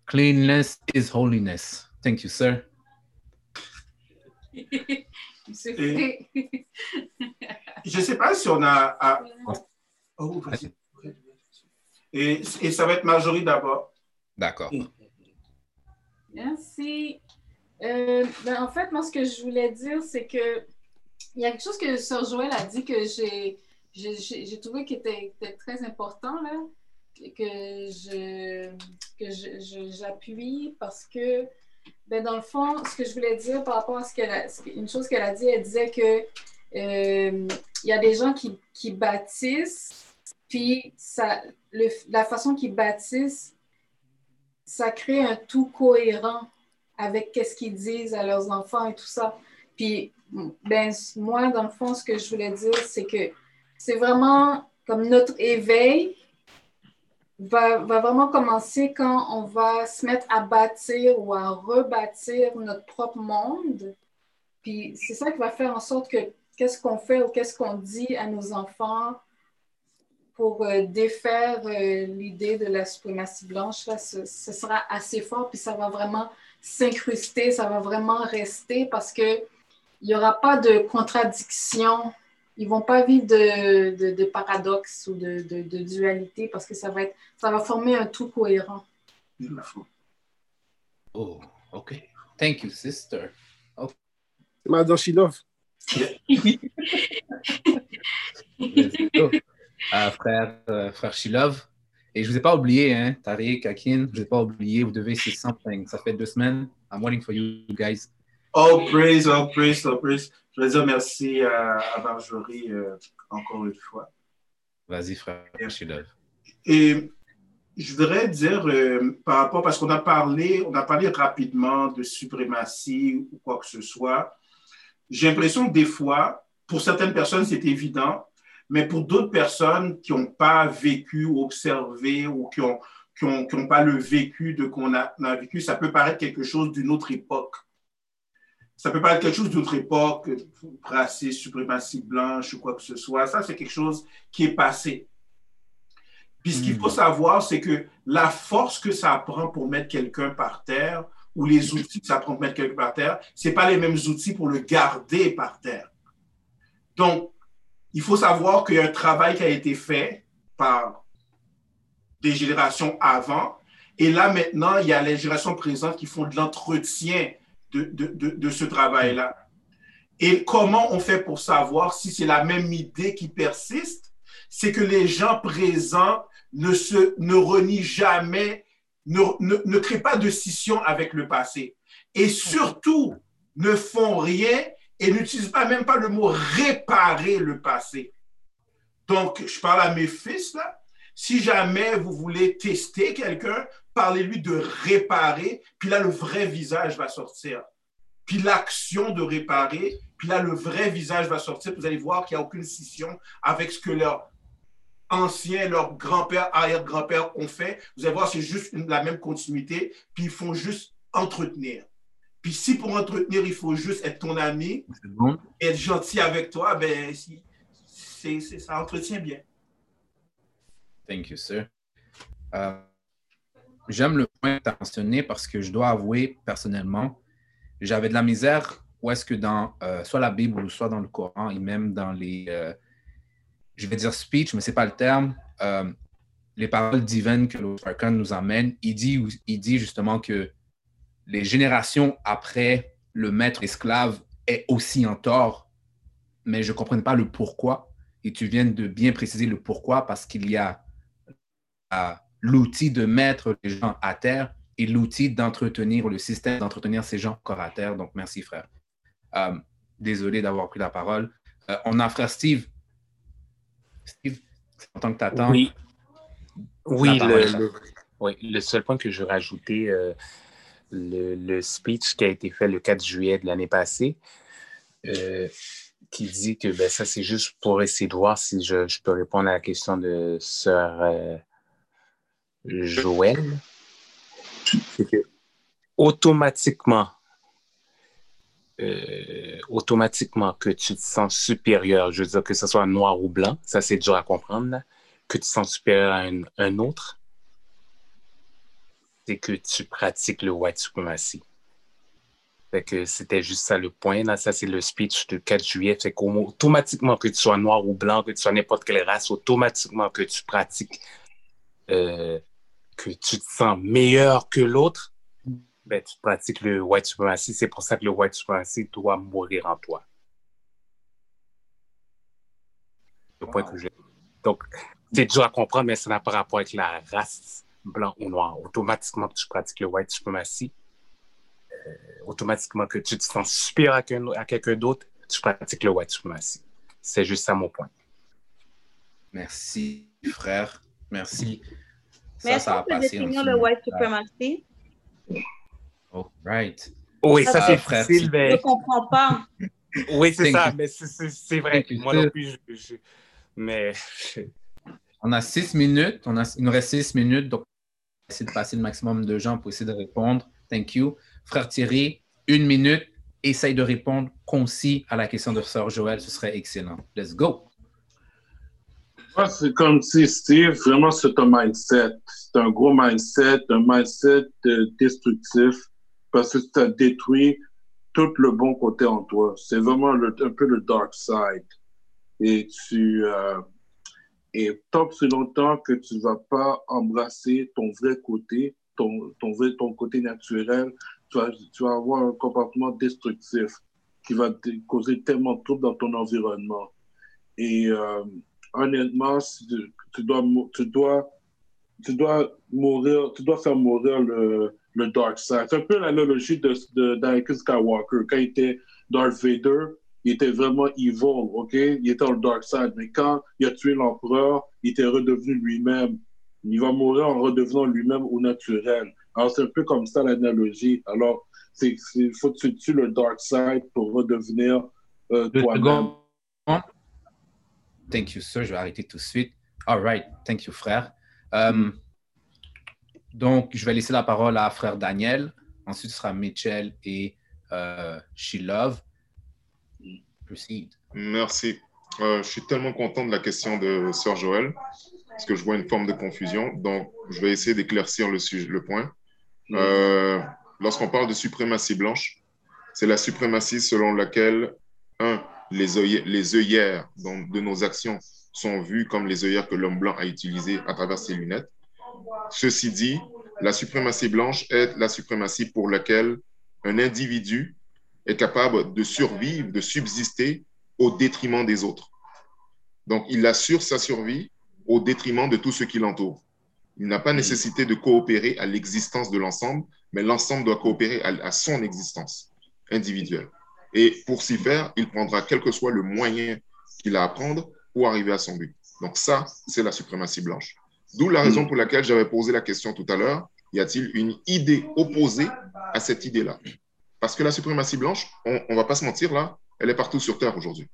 [0.06, 1.90] Cleanliness is holiness.
[2.04, 2.64] Thank you, sir.
[5.66, 6.30] Et-.
[7.86, 9.24] Je ne sais pas si on a.
[10.18, 10.72] Oh, vas-y.
[12.14, 13.94] et, et ça va être Marjorie d'abord.
[14.38, 14.72] D'accord.
[16.34, 17.20] Merci.
[17.82, 20.66] Euh, ben, en fait, moi, ce que je voulais dire, c'est que
[21.36, 23.58] il y a quelque chose que Sœur Joël a dit que j'ai
[23.94, 26.54] j'ai- trouvé qui était, très important, là,
[27.36, 28.70] que je
[29.18, 29.30] que
[29.92, 31.46] j'appuie parce que,
[32.08, 34.48] ben, dans le fond, ce que je voulais dire par rapport à ce qu'elle a,
[34.48, 36.26] ce une chose qu'elle a dit, elle disait que
[36.76, 37.48] euh,
[37.84, 40.14] il y a des gens qui, qui bâtissent,
[40.48, 43.56] puis ça, le, la façon qu'ils bâtissent,
[44.66, 46.48] ça crée un tout cohérent
[46.98, 49.38] avec qu'est-ce qu'ils disent à leurs enfants et tout ça.
[49.80, 53.32] Puis, ben, moi, dans le fond, ce que je voulais dire, c'est que
[53.78, 56.18] c'est vraiment comme notre éveil
[57.40, 62.84] va, va vraiment commencer quand on va se mettre à bâtir ou à rebâtir notre
[62.88, 63.96] propre monde.
[64.62, 66.18] Puis c'est ça qui va faire en sorte que
[66.58, 69.16] qu'est-ce qu'on fait ou qu'est-ce qu'on dit à nos enfants
[70.34, 75.50] pour euh, défaire euh, l'idée de la suprématie blanche, là, ce, ce sera assez fort,
[75.50, 79.42] puis ça va vraiment s'incruster, ça va vraiment rester parce que
[80.02, 82.14] il n'y aura pas de contradiction.
[82.58, 86.66] Ils ne vont pas vivre de, de, de paradoxe ou de, de, de dualité parce
[86.66, 88.86] que ça va, être, ça va former un tout cohérent.
[91.14, 91.40] Oh,
[91.72, 91.96] OK.
[92.38, 93.30] Thank you, sister.
[93.78, 93.90] Oh,
[94.66, 95.40] Madame Shilov.
[99.94, 101.66] Euh, frère, euh, frère Shilov,
[102.14, 104.42] Et je ne vous ai pas oublié, hein, Tariq, Akin, je ne vous ai pas
[104.42, 105.88] oublié, vous devez say something.
[105.88, 106.68] Ça fait deux semaines.
[106.92, 108.10] I'm waiting for you guys.
[108.54, 110.32] All praise, all praise, all praise.
[110.56, 112.98] Je veux dire merci à, à Marjorie euh,
[113.30, 114.10] encore une fois.
[114.88, 116.06] Vas-y, frère, je love.
[116.66, 117.12] Et
[117.78, 122.04] je voudrais dire euh, par rapport, parce qu'on a parlé, on a parlé rapidement de
[122.04, 124.36] suprématie ou quoi que ce soit.
[125.10, 128.26] J'ai l'impression que des fois, pour certaines personnes, c'est évident,
[128.70, 132.80] mais pour d'autres personnes qui n'ont pas vécu ou observé ou qui n'ont
[133.18, 136.18] qui ont, qui ont pas le vécu de qu'on a, a vécu, ça peut paraître
[136.18, 137.56] quelque chose d'une autre époque.
[138.80, 140.30] Ça peut paraître quelque chose d'une autre époque,
[140.84, 143.28] raciste, suprématie blanche ou quoi que ce soit.
[143.28, 145.10] Ça, c'est quelque chose qui est passé.
[146.42, 150.30] Puis ce qu'il faut savoir, c'est que la force que ça prend pour mettre quelqu'un
[150.30, 151.04] par terre
[151.36, 153.98] ou les outils que ça prend pour mettre quelqu'un par terre, ce pas les mêmes
[154.08, 155.92] outils pour le garder par terre.
[156.96, 157.34] Donc,
[157.94, 160.24] il faut savoir qu'il y a un travail qui a été fait
[160.56, 161.04] par
[162.22, 163.58] des générations avant.
[163.98, 167.34] Et là, maintenant, il y a les générations présentes qui font de l'entretien
[167.72, 169.36] de, de, de, ce travail-là.
[170.20, 174.14] Et comment on fait pour savoir si c'est la même idée qui persiste?
[174.50, 178.66] C'est que les gens présents ne, se, ne renient jamais,
[179.06, 181.76] ne, ne, ne créent pas de scission avec le passé.
[182.16, 183.16] Et surtout,
[183.56, 184.66] ne font rien
[185.00, 188.14] et n'utilisent pas même pas le mot réparer le passé.
[189.08, 190.80] Donc, je parle à mes fils là.
[191.16, 193.68] Si jamais vous voulez tester quelqu'un,
[194.00, 197.62] parlez-lui de réparer, puis là, le vrai visage va sortir.
[198.26, 201.74] Puis l'action de réparer, puis là, le vrai visage va sortir.
[201.76, 204.32] Vous allez voir qu'il n'y a aucune scission avec ce que leur
[205.10, 207.82] anciens, leurs grands-pères, arrière-grands-pères ont fait.
[207.98, 211.84] Vous allez voir, c'est juste une, la même continuité, puis ils font juste entretenir.
[212.42, 215.38] Puis si pour entretenir, il faut juste être ton ami, bon.
[215.60, 217.14] être gentil avec toi, ben,
[217.86, 219.42] c'est, ça entretient bien.
[221.06, 221.68] Thank you, sir.
[222.54, 222.80] Euh,
[223.90, 227.20] j'aime le point mentionné parce que je dois avouer personnellement,
[227.82, 231.00] j'avais de la misère où est-ce que dans euh, soit la Bible ou soit dans
[231.00, 232.74] le Coran et même dans les, euh,
[233.76, 235.92] je vais dire speech, mais ce n'est pas le terme, euh,
[236.56, 240.52] les paroles divines que le nous amène, il dit, il dit justement que
[241.26, 245.70] les générations après le maître esclave est aussi en tort,
[246.46, 247.92] mais je ne comprends pas le pourquoi.
[248.24, 250.84] Et tu viens de bien préciser le pourquoi parce qu'il y a
[252.42, 257.34] l'outil de mettre les gens à terre et l'outil d'entretenir, le système d'entretenir ces gens
[257.34, 257.96] encore à terre.
[257.96, 258.68] Donc, merci, frère.
[259.36, 259.58] Euh,
[260.00, 261.32] désolé d'avoir pris la parole.
[261.70, 262.68] Euh, on a frère Steve.
[264.06, 264.40] Steve,
[264.78, 265.52] c'est en tant que tu attends.
[265.52, 265.72] Oui,
[266.86, 267.72] oui le, le,
[268.20, 270.14] oui, le seul point que je rajoutais, euh,
[270.90, 274.18] le, le, speech qui a été fait le 4 juillet de l'année passée,
[275.06, 275.48] euh,
[276.10, 279.12] qui dit que ben, ça, c'est juste pour essayer de voir si je, je, peux
[279.12, 281.42] répondre à la question de sœur
[282.70, 283.60] Joël?
[284.66, 285.24] C'est que
[285.98, 287.10] automatiquement,
[288.80, 293.28] euh, automatiquement que tu te sens supérieur, je veux dire que ce soit noir ou
[293.28, 294.84] blanc, ça c'est dur à comprendre, là,
[295.28, 297.20] que tu te sens supérieur à un, un autre,
[299.28, 301.44] c'est que tu pratiques le white supremacy.
[302.72, 304.24] Fait que c'était juste ça le point.
[304.24, 305.98] Là, ça, c'est le speech du 4 juillet.
[306.00, 310.10] Fait qu'automatiquement, que tu sois noir ou blanc, que tu sois n'importe quelle race, automatiquement
[310.10, 311.00] que tu pratiques,
[311.90, 312.40] euh,
[313.00, 315.14] que tu te sens meilleur que l'autre,
[315.86, 317.54] ben, tu pratiques le white supremacy.
[317.54, 320.06] C'est pour ça que le white supremacy doit mourir en toi.
[323.40, 323.88] Le point que je...
[324.44, 324.64] Donc,
[325.14, 328.60] c'est dur à comprendre, mais ça n'a pas rapport avec la race blanc ou noir.
[328.60, 330.74] Automatiquement que tu pratiques le white supremacy,
[331.72, 331.96] euh,
[332.26, 336.62] automatiquement que tu te sens supérieur à, à quelqu'un d'autre, tu pratiques le white supremacy.
[337.02, 337.90] C'est juste ça mon point.
[339.32, 340.82] Merci, frère.
[341.10, 341.62] Merci.
[342.44, 344.66] Mais est-ce qu'on peut définir le white supremacy?
[346.12, 346.94] Oh, right.
[347.24, 348.52] Oui, ça, ça c'est facile, mais...
[348.52, 349.46] Je ne comprends pas.
[350.14, 351.86] oui, c'est ça, mais c'est vrai.
[351.92, 352.96] Moi non plus, je, je...
[353.56, 353.94] mais...
[355.22, 356.22] On a six minutes.
[356.26, 359.26] On a, il nous reste six minutes, donc on va essayer de passer le maximum
[359.26, 360.48] de gens pour essayer de répondre.
[360.70, 361.18] Thank you.
[361.46, 363.06] Frère Thierry, une minute.
[363.42, 366.20] Essaye de répondre concis à la question de Sœur Joël.
[366.20, 366.98] Ce serait excellent.
[367.16, 367.69] Let's go.
[369.36, 372.14] Moi, c'est comme si Steve, vraiment, c'est un mindset.
[372.26, 374.48] C'est un gros mindset, un mindset
[375.00, 375.76] destructif
[376.32, 377.60] parce que ça détruit
[378.14, 379.54] tout le bon côté en toi.
[379.58, 381.66] C'est vraiment un peu le dark side.
[382.40, 383.60] Et tu, euh,
[384.54, 389.52] et tant que longtemps que tu ne vas pas embrasser ton vrai côté, ton, ton,
[389.52, 390.94] vrai, ton côté naturel,
[391.30, 393.72] tu vas, tu vas avoir un comportement destructif
[394.26, 394.54] qui va
[394.88, 396.92] causer tellement de troubles dans ton environnement.
[397.58, 398.24] Et euh,
[398.74, 399.40] honnêtement,
[400.14, 400.44] tu dois,
[400.74, 401.30] tu dois
[402.04, 405.66] tu dois mourir, tu dois faire mourir le, le Dark Side.
[405.70, 408.26] C'est un peu l'analogie de, d'Anakin Skywalker.
[408.30, 409.88] Quand il était Darth Vader,
[410.24, 411.74] il était vraiment evil, OK?
[411.74, 412.94] Il était dans le Dark Side.
[412.96, 416.20] Mais quand il a tué l'empereur, il était redevenu lui-même.
[416.64, 419.14] Il va mourir en redevenant lui-même au naturel.
[419.36, 421.02] Alors, c'est un peu comme ça l'analogie.
[421.06, 421.48] Alors,
[421.82, 421.98] il
[422.40, 424.84] faut que tu tues le Dark Side pour redevenir
[425.32, 426.10] euh, toi-même.
[428.12, 428.64] Thank you, sir.
[428.64, 429.54] Je vais arrêter tout de suite.
[429.86, 430.26] All right.
[430.46, 431.12] Thank you, frère.
[431.54, 431.92] Euh,
[433.34, 435.54] donc, je vais laisser la parole à frère Daniel.
[435.86, 437.36] Ensuite, ce sera Mitchell et
[437.72, 439.02] euh, Shilov.
[440.46, 440.94] Proceed.
[441.14, 441.80] Merci.
[442.20, 444.74] Euh, je suis tellement content de la question de Sœur Joël,
[445.30, 446.74] parce que je vois une forme de confusion.
[446.76, 449.12] Donc, je vais essayer d'éclaircir le, le point.
[449.72, 450.42] Euh,
[450.80, 452.44] lorsqu'on parle de suprématie blanche,
[452.94, 454.74] c'est la suprématie selon laquelle,
[455.20, 455.42] un,
[455.72, 455.98] les,
[456.56, 458.20] œillères de nos actions
[458.52, 461.70] sont vues comme les œillères que l'homme blanc a utilisées à travers ses lunettes.
[462.50, 463.20] Ceci dit,
[463.62, 466.38] la suprématie blanche est la suprématie pour laquelle
[466.84, 467.76] un individu
[468.26, 470.64] est capable de survivre, de subsister
[470.98, 472.10] au détriment des autres.
[473.08, 474.52] Donc, il assure sa survie
[474.88, 476.44] au détriment de tout ce qui l'entoure.
[476.98, 481.52] Il n'a pas nécessité de coopérer à l'existence de l'ensemble, mais l'ensemble doit coopérer à,
[481.52, 482.52] son existence
[482.92, 483.50] individuelle.
[483.94, 486.58] Et pour s'y faire, il prendra quel que soit le moyen
[487.02, 488.76] qu'il a à prendre pour arriver à son but.
[489.02, 490.76] Donc ça, c'est la suprématie blanche.
[491.16, 494.36] D'où la raison pour laquelle j'avais posé la question tout à l'heure, y a-t-il une
[494.46, 495.48] idée opposée
[495.94, 496.60] à cette idée-là?
[497.20, 500.20] Parce que la suprématie blanche, on ne va pas se mentir là, elle est partout
[500.20, 500.88] sur Terre aujourd'hui.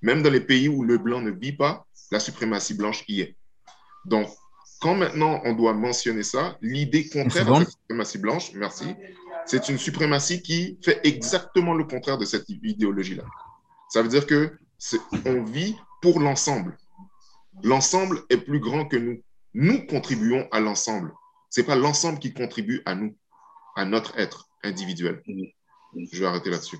[0.00, 3.36] Même dans les pays où le blanc ne vit pas, la suprématie blanche y est.
[4.04, 4.28] Donc,
[4.80, 8.86] quand maintenant on doit mentionner ça, l'idée contraire à la suprématie blanche, merci,
[9.46, 13.24] c'est une suprématie qui fait exactement le contraire de cette idéologie-là.
[13.88, 14.58] Ça veut dire que
[15.26, 16.76] on vit pour l'ensemble.
[17.62, 19.22] L'ensemble est plus grand que nous.
[19.54, 21.12] Nous contribuons à l'ensemble.
[21.50, 23.16] Ce n'est pas l'ensemble qui contribue à nous,
[23.76, 25.22] à notre être individuel.
[25.94, 26.78] Je vais arrêter là-dessus.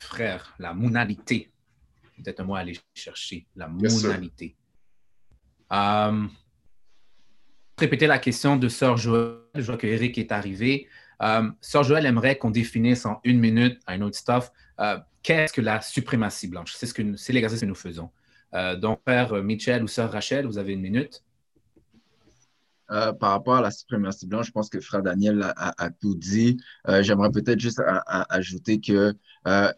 [0.00, 1.50] Frère, la monalité.
[2.16, 3.46] Peut-être un mot à aller chercher.
[3.54, 4.56] La monalité.
[5.70, 6.26] Euh,
[7.78, 9.36] répéter la question de Sœur Joël.
[9.54, 10.88] Je vois que Eric est arrivé.
[11.22, 15.60] Euh, Sœur Joël aimerait qu'on définisse en une minute un autre stuff euh, qu'est-ce que
[15.60, 16.74] la suprématie blanche?
[16.74, 18.10] C'est ce c'est l'exercice que nous faisons.
[18.54, 21.22] Euh, donc, Père Michel ou Sœur Rachel, vous avez une minute?
[22.90, 26.58] Euh, par rapport à la suprématie blanche, je pense que Frère Daniel a, tout dit.
[27.00, 29.14] J'aimerais peut-être juste ajouter que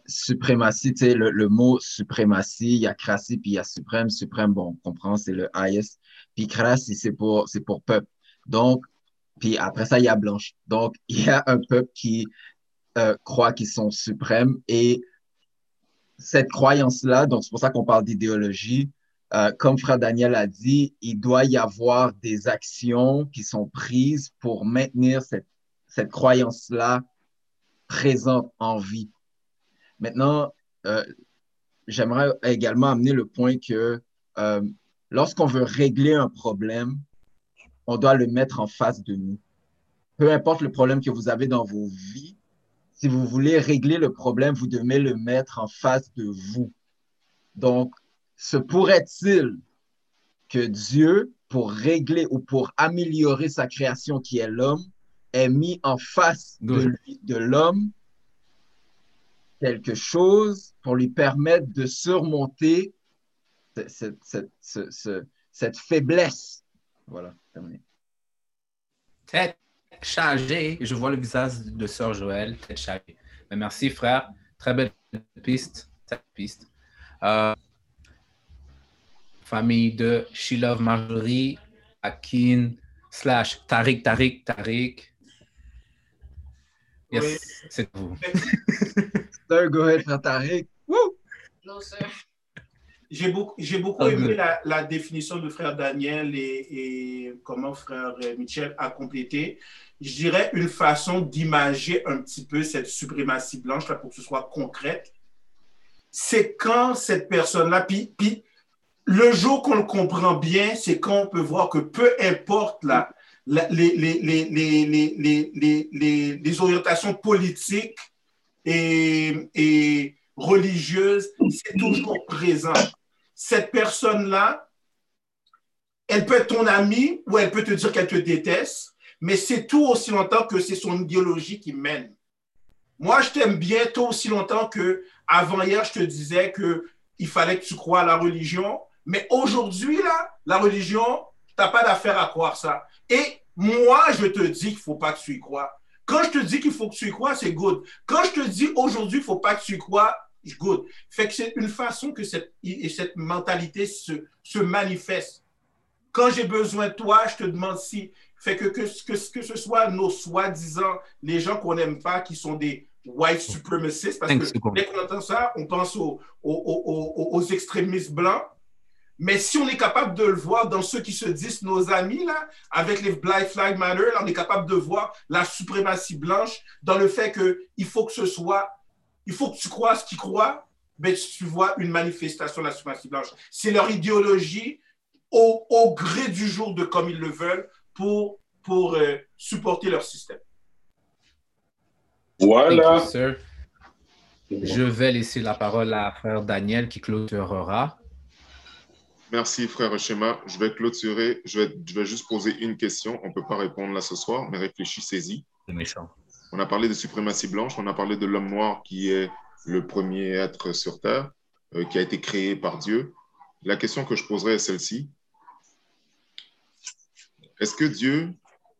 [0.05, 4.09] suprématie, tu sais, le, mot suprématie, il y a crassi puis il y a suprême.
[4.09, 5.99] Suprême, bon, on comprend, c'est le highest.
[6.35, 8.07] Puis crassi, c'est pour, c'est pour peuple.
[8.47, 8.85] Donc,
[9.39, 10.53] puis après ça, il y a blanche.
[10.67, 12.27] Donc, il y a un peuple qui
[13.23, 15.01] croit qu'ils sont suprêmes et
[16.21, 18.89] cette croyance-là, donc c'est pour ça qu'on parle d'idéologie,
[19.33, 24.31] euh, comme Frère Daniel a dit, il doit y avoir des actions qui sont prises
[24.39, 25.47] pour maintenir cette,
[25.87, 27.01] cette croyance-là
[27.87, 29.09] présente en vie.
[29.99, 30.53] Maintenant,
[30.85, 31.03] euh,
[31.87, 34.01] j'aimerais également amener le point que
[34.37, 34.61] euh,
[35.11, 36.97] lorsqu'on veut régler un problème,
[37.85, 39.37] on doit le mettre en face de nous.
[40.17, 42.37] Peu importe le problème que vous avez dans vos vies,
[42.93, 46.71] si vous voulez régler le problème, vous devez le mettre en face de vous.
[47.55, 47.93] Donc,
[48.35, 49.57] se pourrait-il
[50.49, 54.85] que Dieu, pour régler ou pour améliorer sa création qui est l'homme,
[55.33, 56.93] ait mis en face de,
[57.23, 57.91] de l'homme
[59.59, 62.93] quelque chose pour lui permettre de surmonter
[63.87, 64.23] cette,
[65.51, 66.63] cette faiblesse.
[67.07, 67.81] Voilà, terminé
[70.01, 70.77] chargé.
[70.81, 73.15] Je vois le visage de Sœur Joël, tête chargée.
[73.49, 74.29] Mais merci, frère.
[74.57, 74.91] Très belle
[75.43, 75.89] piste.
[76.33, 76.67] piste.
[77.23, 77.53] Euh,
[79.41, 81.57] famille de Shilov Marjorie,
[82.01, 82.71] Akin,
[83.09, 85.07] slash Tariq, Tariq, Tariq.
[87.11, 88.17] Yes, c'est vous.
[89.49, 90.67] Sir, go ahead, frère Tariq.
[90.87, 91.17] Woo!
[93.11, 98.73] J'ai beaucoup, beaucoup aimé la, la, définition de frère Daniel et, et, comment frère Michel
[98.77, 99.59] a complété
[100.01, 104.23] je dirais, une façon d'imager un petit peu cette suprématie blanche là, pour que ce
[104.23, 105.13] soit concrète.
[106.09, 108.43] C'est quand cette personne-là, puis, puis
[109.05, 113.09] le jour qu'on le comprend bien, c'est quand on peut voir que peu importe la,
[113.45, 115.51] les, les, les,
[116.43, 117.97] les, orientations politiques
[118.65, 122.73] et, et religieuses, c'est toujours présent.
[123.43, 124.69] Cette personne-là,
[126.07, 129.67] elle peut être ton amie ou elle peut te dire qu'elle te déteste mais c'est
[129.67, 132.13] tout aussi longtemps que c'est son idéologie qui mène.
[132.99, 136.89] Moi, je t'aime bien tout aussi longtemps que avant hier, je te disais que
[137.19, 141.69] il fallait que tu crois à la religion, Mais aujourd'hui, là, la religion, tu n'as
[141.69, 142.85] pas d'affaire à croire ça.
[143.09, 145.71] Et moi, je te dis qu'il faut pas que tu y crois.
[146.05, 147.83] Quand je te dis qu'il faut que tu y crois, c'est good.
[148.05, 150.15] Quand je te dis aujourd'hui, il faut pas que tu y crois,
[150.57, 150.85] good.
[151.09, 155.43] Fait que c'est une façon que cette, et cette mentalité se, se manifeste.
[156.11, 158.11] Quand j'ai besoin de toi, je te demande si.
[158.37, 162.35] Fait que que, que, que ce soit nos soi-disant, les gens qu'on n'aime pas, qui
[162.35, 167.37] sont des white supremacists, parce que dès qu'on entend ça, on pense aux, aux, aux,
[167.37, 168.43] aux, extrémistes blancs.
[169.19, 172.25] Mais si on est capable de le voir dans ceux qui se disent nos amis,
[172.25, 176.59] là, avec les Black Flag Matter, là, on est capable de voir la suprématie blanche
[176.81, 178.71] dans le fait qu'il faut que ce soit,
[179.25, 180.67] il faut que tu crois ce qu'ils croient,
[180.99, 183.27] mais tu vois une manifestation de la suprématie blanche.
[183.49, 184.81] C'est leur idéologie
[185.31, 190.03] au, au, gré du jour de comme ils le veulent pour, pour euh, supporter leur
[190.03, 190.39] système.
[192.39, 193.01] Voilà.
[194.49, 197.97] You, Je vais laisser la parole à frère Daniel qui clôturera.
[199.31, 200.41] Merci, frère Schema.
[200.45, 201.41] Je vais clôturer.
[201.45, 203.19] Je vais, je vais juste poser une question.
[203.23, 205.45] On ne peut pas répondre là ce soir, mais réfléchissez-y.
[205.65, 206.09] C'est méchant.
[206.51, 207.75] On a parlé de suprématie blanche.
[207.77, 209.29] On a parlé de l'homme noir qui est
[209.65, 211.31] le premier être sur Terre,
[211.75, 213.13] euh, qui a été créé par Dieu.
[213.63, 215.09] La question que je poserai est celle-ci.
[217.59, 218.33] Est-ce que Dieu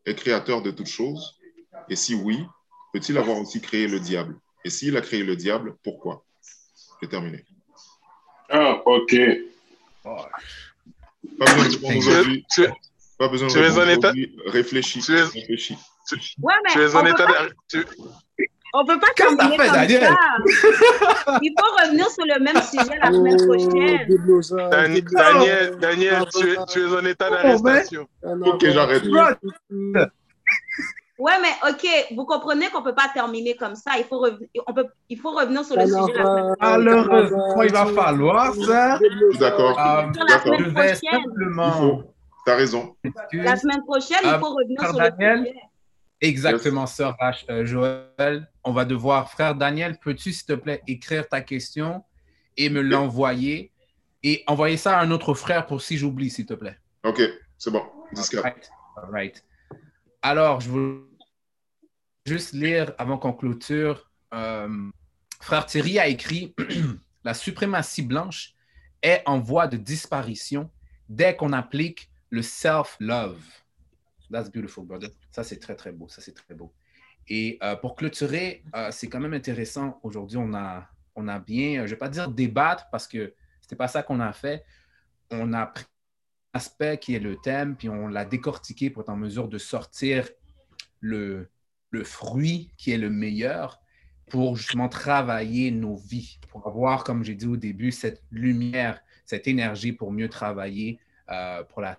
[0.04, 1.38] est créateur de toutes choses?
[1.88, 2.44] Et si oui,
[2.92, 4.38] peut-il avoir aussi créé le diable?
[4.64, 6.24] Et s'il a créé le diable, pourquoi?
[7.00, 7.44] J'ai terminé.
[8.50, 9.16] Ah, OK.
[10.02, 10.30] Pas
[11.38, 12.44] besoin de répondre aujourd'hui.
[13.18, 14.36] Pas besoin de répondre aujourd'hui.
[14.46, 15.00] Réfléchis.
[15.00, 15.22] Tu es...
[15.22, 15.78] Réfléchis.
[16.42, 17.46] Ouais, mais tu es en état pas...
[17.74, 17.84] de...
[18.74, 20.00] On peut pas terminer comme Daniel?
[20.02, 20.16] ça.
[21.42, 24.70] Il faut revenir sur le même sujet la semaine prochaine.
[24.70, 28.06] Daniel, Daniel, Daniel tu, es, tu es en état d'arrestation.
[28.22, 29.02] Ok, j'arrête.
[31.18, 31.86] Ouais, mais OK,
[32.16, 33.92] vous comprenez qu'on ne peut pas terminer comme ça.
[33.98, 37.62] Il faut, revenir, on peut, il faut revenir sur le Alors, sujet la semaine Malheureusement,
[37.62, 38.98] il va falloir ça.
[39.38, 39.78] D'accord.
[39.78, 40.96] Euh, Je vais prochaine.
[41.22, 42.02] simplement.
[42.44, 42.96] Tu as raison.
[43.34, 45.10] La semaine prochaine, il Euh, faut revenir sur le
[45.44, 45.54] sujet.
[46.22, 48.48] Exactement, sœur Rach- euh, Joël.
[48.64, 52.04] On va devoir, frère Daniel, peux-tu, s'il te plaît, écrire ta question
[52.56, 53.72] et me l'envoyer
[54.22, 56.78] et envoyer ça à un autre frère pour si j'oublie, s'il te plaît?
[57.04, 57.20] OK,
[57.58, 57.82] c'est bon.
[58.12, 58.40] Discret.
[58.40, 58.70] Right.
[58.96, 59.44] All right.
[60.22, 61.10] Alors, je veux
[62.24, 64.08] juste lire avant qu'on clôture.
[64.32, 64.90] Euh,
[65.40, 66.54] Frère Thierry a écrit
[67.24, 68.54] La suprématie blanche
[69.02, 70.70] est en voie de disparition
[71.08, 73.42] dès qu'on applique le self-love.
[74.32, 75.10] That's beautiful, brother.
[75.30, 76.08] Ça, c'est très, très beau.
[76.08, 76.72] Ça, c'est très beau.
[77.28, 80.00] Et euh, pour clôturer, euh, c'est quand même intéressant.
[80.02, 83.66] Aujourd'hui, on a, on a bien, je ne vais pas dire débattre parce que ce
[83.66, 84.64] n'était pas ça qu'on a fait.
[85.30, 85.84] On a pris
[86.54, 90.28] aspect qui est le thème, puis on l'a décortiqué pour être en mesure de sortir
[91.00, 91.48] le,
[91.90, 93.80] le fruit qui est le meilleur
[94.30, 99.46] pour justement travailler nos vies, pour avoir, comme j'ai dit au début, cette lumière, cette
[99.46, 100.98] énergie pour mieux travailler
[101.30, 101.98] euh, pour la...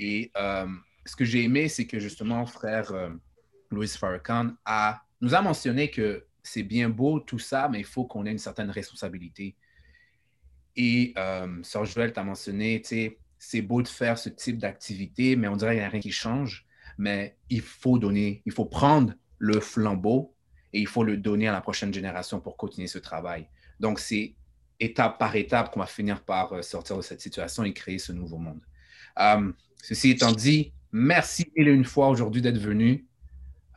[0.00, 0.66] Et euh,
[1.04, 3.10] ce que j'ai aimé, c'est que justement, frère euh,
[3.70, 8.06] Louis Farrakhan a, nous a mentionné que c'est bien beau tout ça, mais il faut
[8.06, 9.56] qu'on ait une certaine responsabilité.
[10.74, 12.82] Et euh, Sœur Joël t'a mentionné,
[13.38, 16.12] c'est beau de faire ce type d'activité, mais on dirait qu'il n'y a rien qui
[16.12, 16.66] change.
[16.96, 20.34] Mais il faut donner, il faut prendre le flambeau
[20.72, 23.48] et il faut le donner à la prochaine génération pour continuer ce travail.
[23.80, 24.34] Donc, c'est
[24.78, 28.12] étape par étape qu'on va finir par euh, sortir de cette situation et créer ce
[28.12, 28.60] nouveau monde.
[29.18, 29.52] Euh,
[29.82, 33.06] ceci étant dit, merci une fois aujourd'hui d'être venu.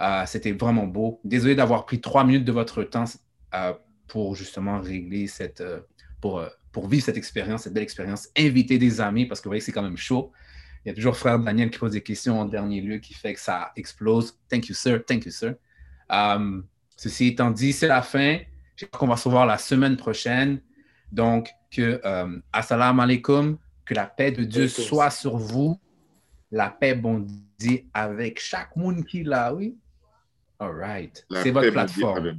[0.02, 1.20] Euh, C'était vraiment beau.
[1.24, 3.06] Désolé d'avoir pris trois minutes de votre temps
[3.54, 3.74] euh,
[4.08, 5.64] pour justement régler cette,
[6.22, 8.30] pour, pour vivre cette expérience, cette belle expérience.
[8.38, 10.32] Inviter des amis parce que vous voyez, c'est quand même chaud.
[10.86, 13.34] Il y a toujours frère Daniel qui pose des questions en dernier lieu qui fait
[13.34, 14.38] que ça explose.
[14.50, 15.04] Thank you, sir.
[15.06, 15.56] Thank you, sir.
[16.10, 16.66] Um,
[16.98, 18.40] ceci étant dit, c'est la fin.
[18.76, 20.60] J'espère qu'on va se voir la semaine prochaine.
[21.12, 25.80] Donc, que euh, assalamu alaikum, que la paix de Dieu soit sur vous.
[26.52, 29.76] La paix bondit avec chaque monde qui l'a, oui.
[30.60, 31.26] All right.
[31.42, 32.38] C'est votre plateforme.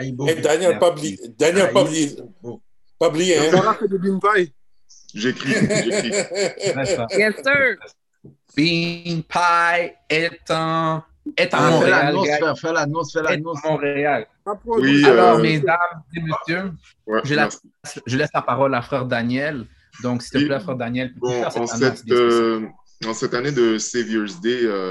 [0.00, 1.18] Et Daniel, pas oublier.
[1.38, 2.16] Daniel, pas oublier.
[2.98, 3.76] Pas oublier, hein.
[5.14, 6.10] J'écris, j'écris.
[7.18, 7.76] Yes, sir.
[8.56, 11.02] Bean Pie est en,
[11.36, 12.04] est à Ah, fais Montréal.
[12.04, 13.12] l'annonce, fais- fais l'annonce,
[13.62, 13.68] fais.
[13.68, 14.26] Montréal.
[14.66, 16.72] Oui, Alors, euh, mesdames et messieurs,
[17.06, 19.66] Ouais, je laisse la parole à frère Daniel.
[20.02, 22.66] Donc, s'il te plaît, frère Daniel, Bon, faire cette en cette, euh,
[23.06, 24.90] en cette année de Savior's Day, euh,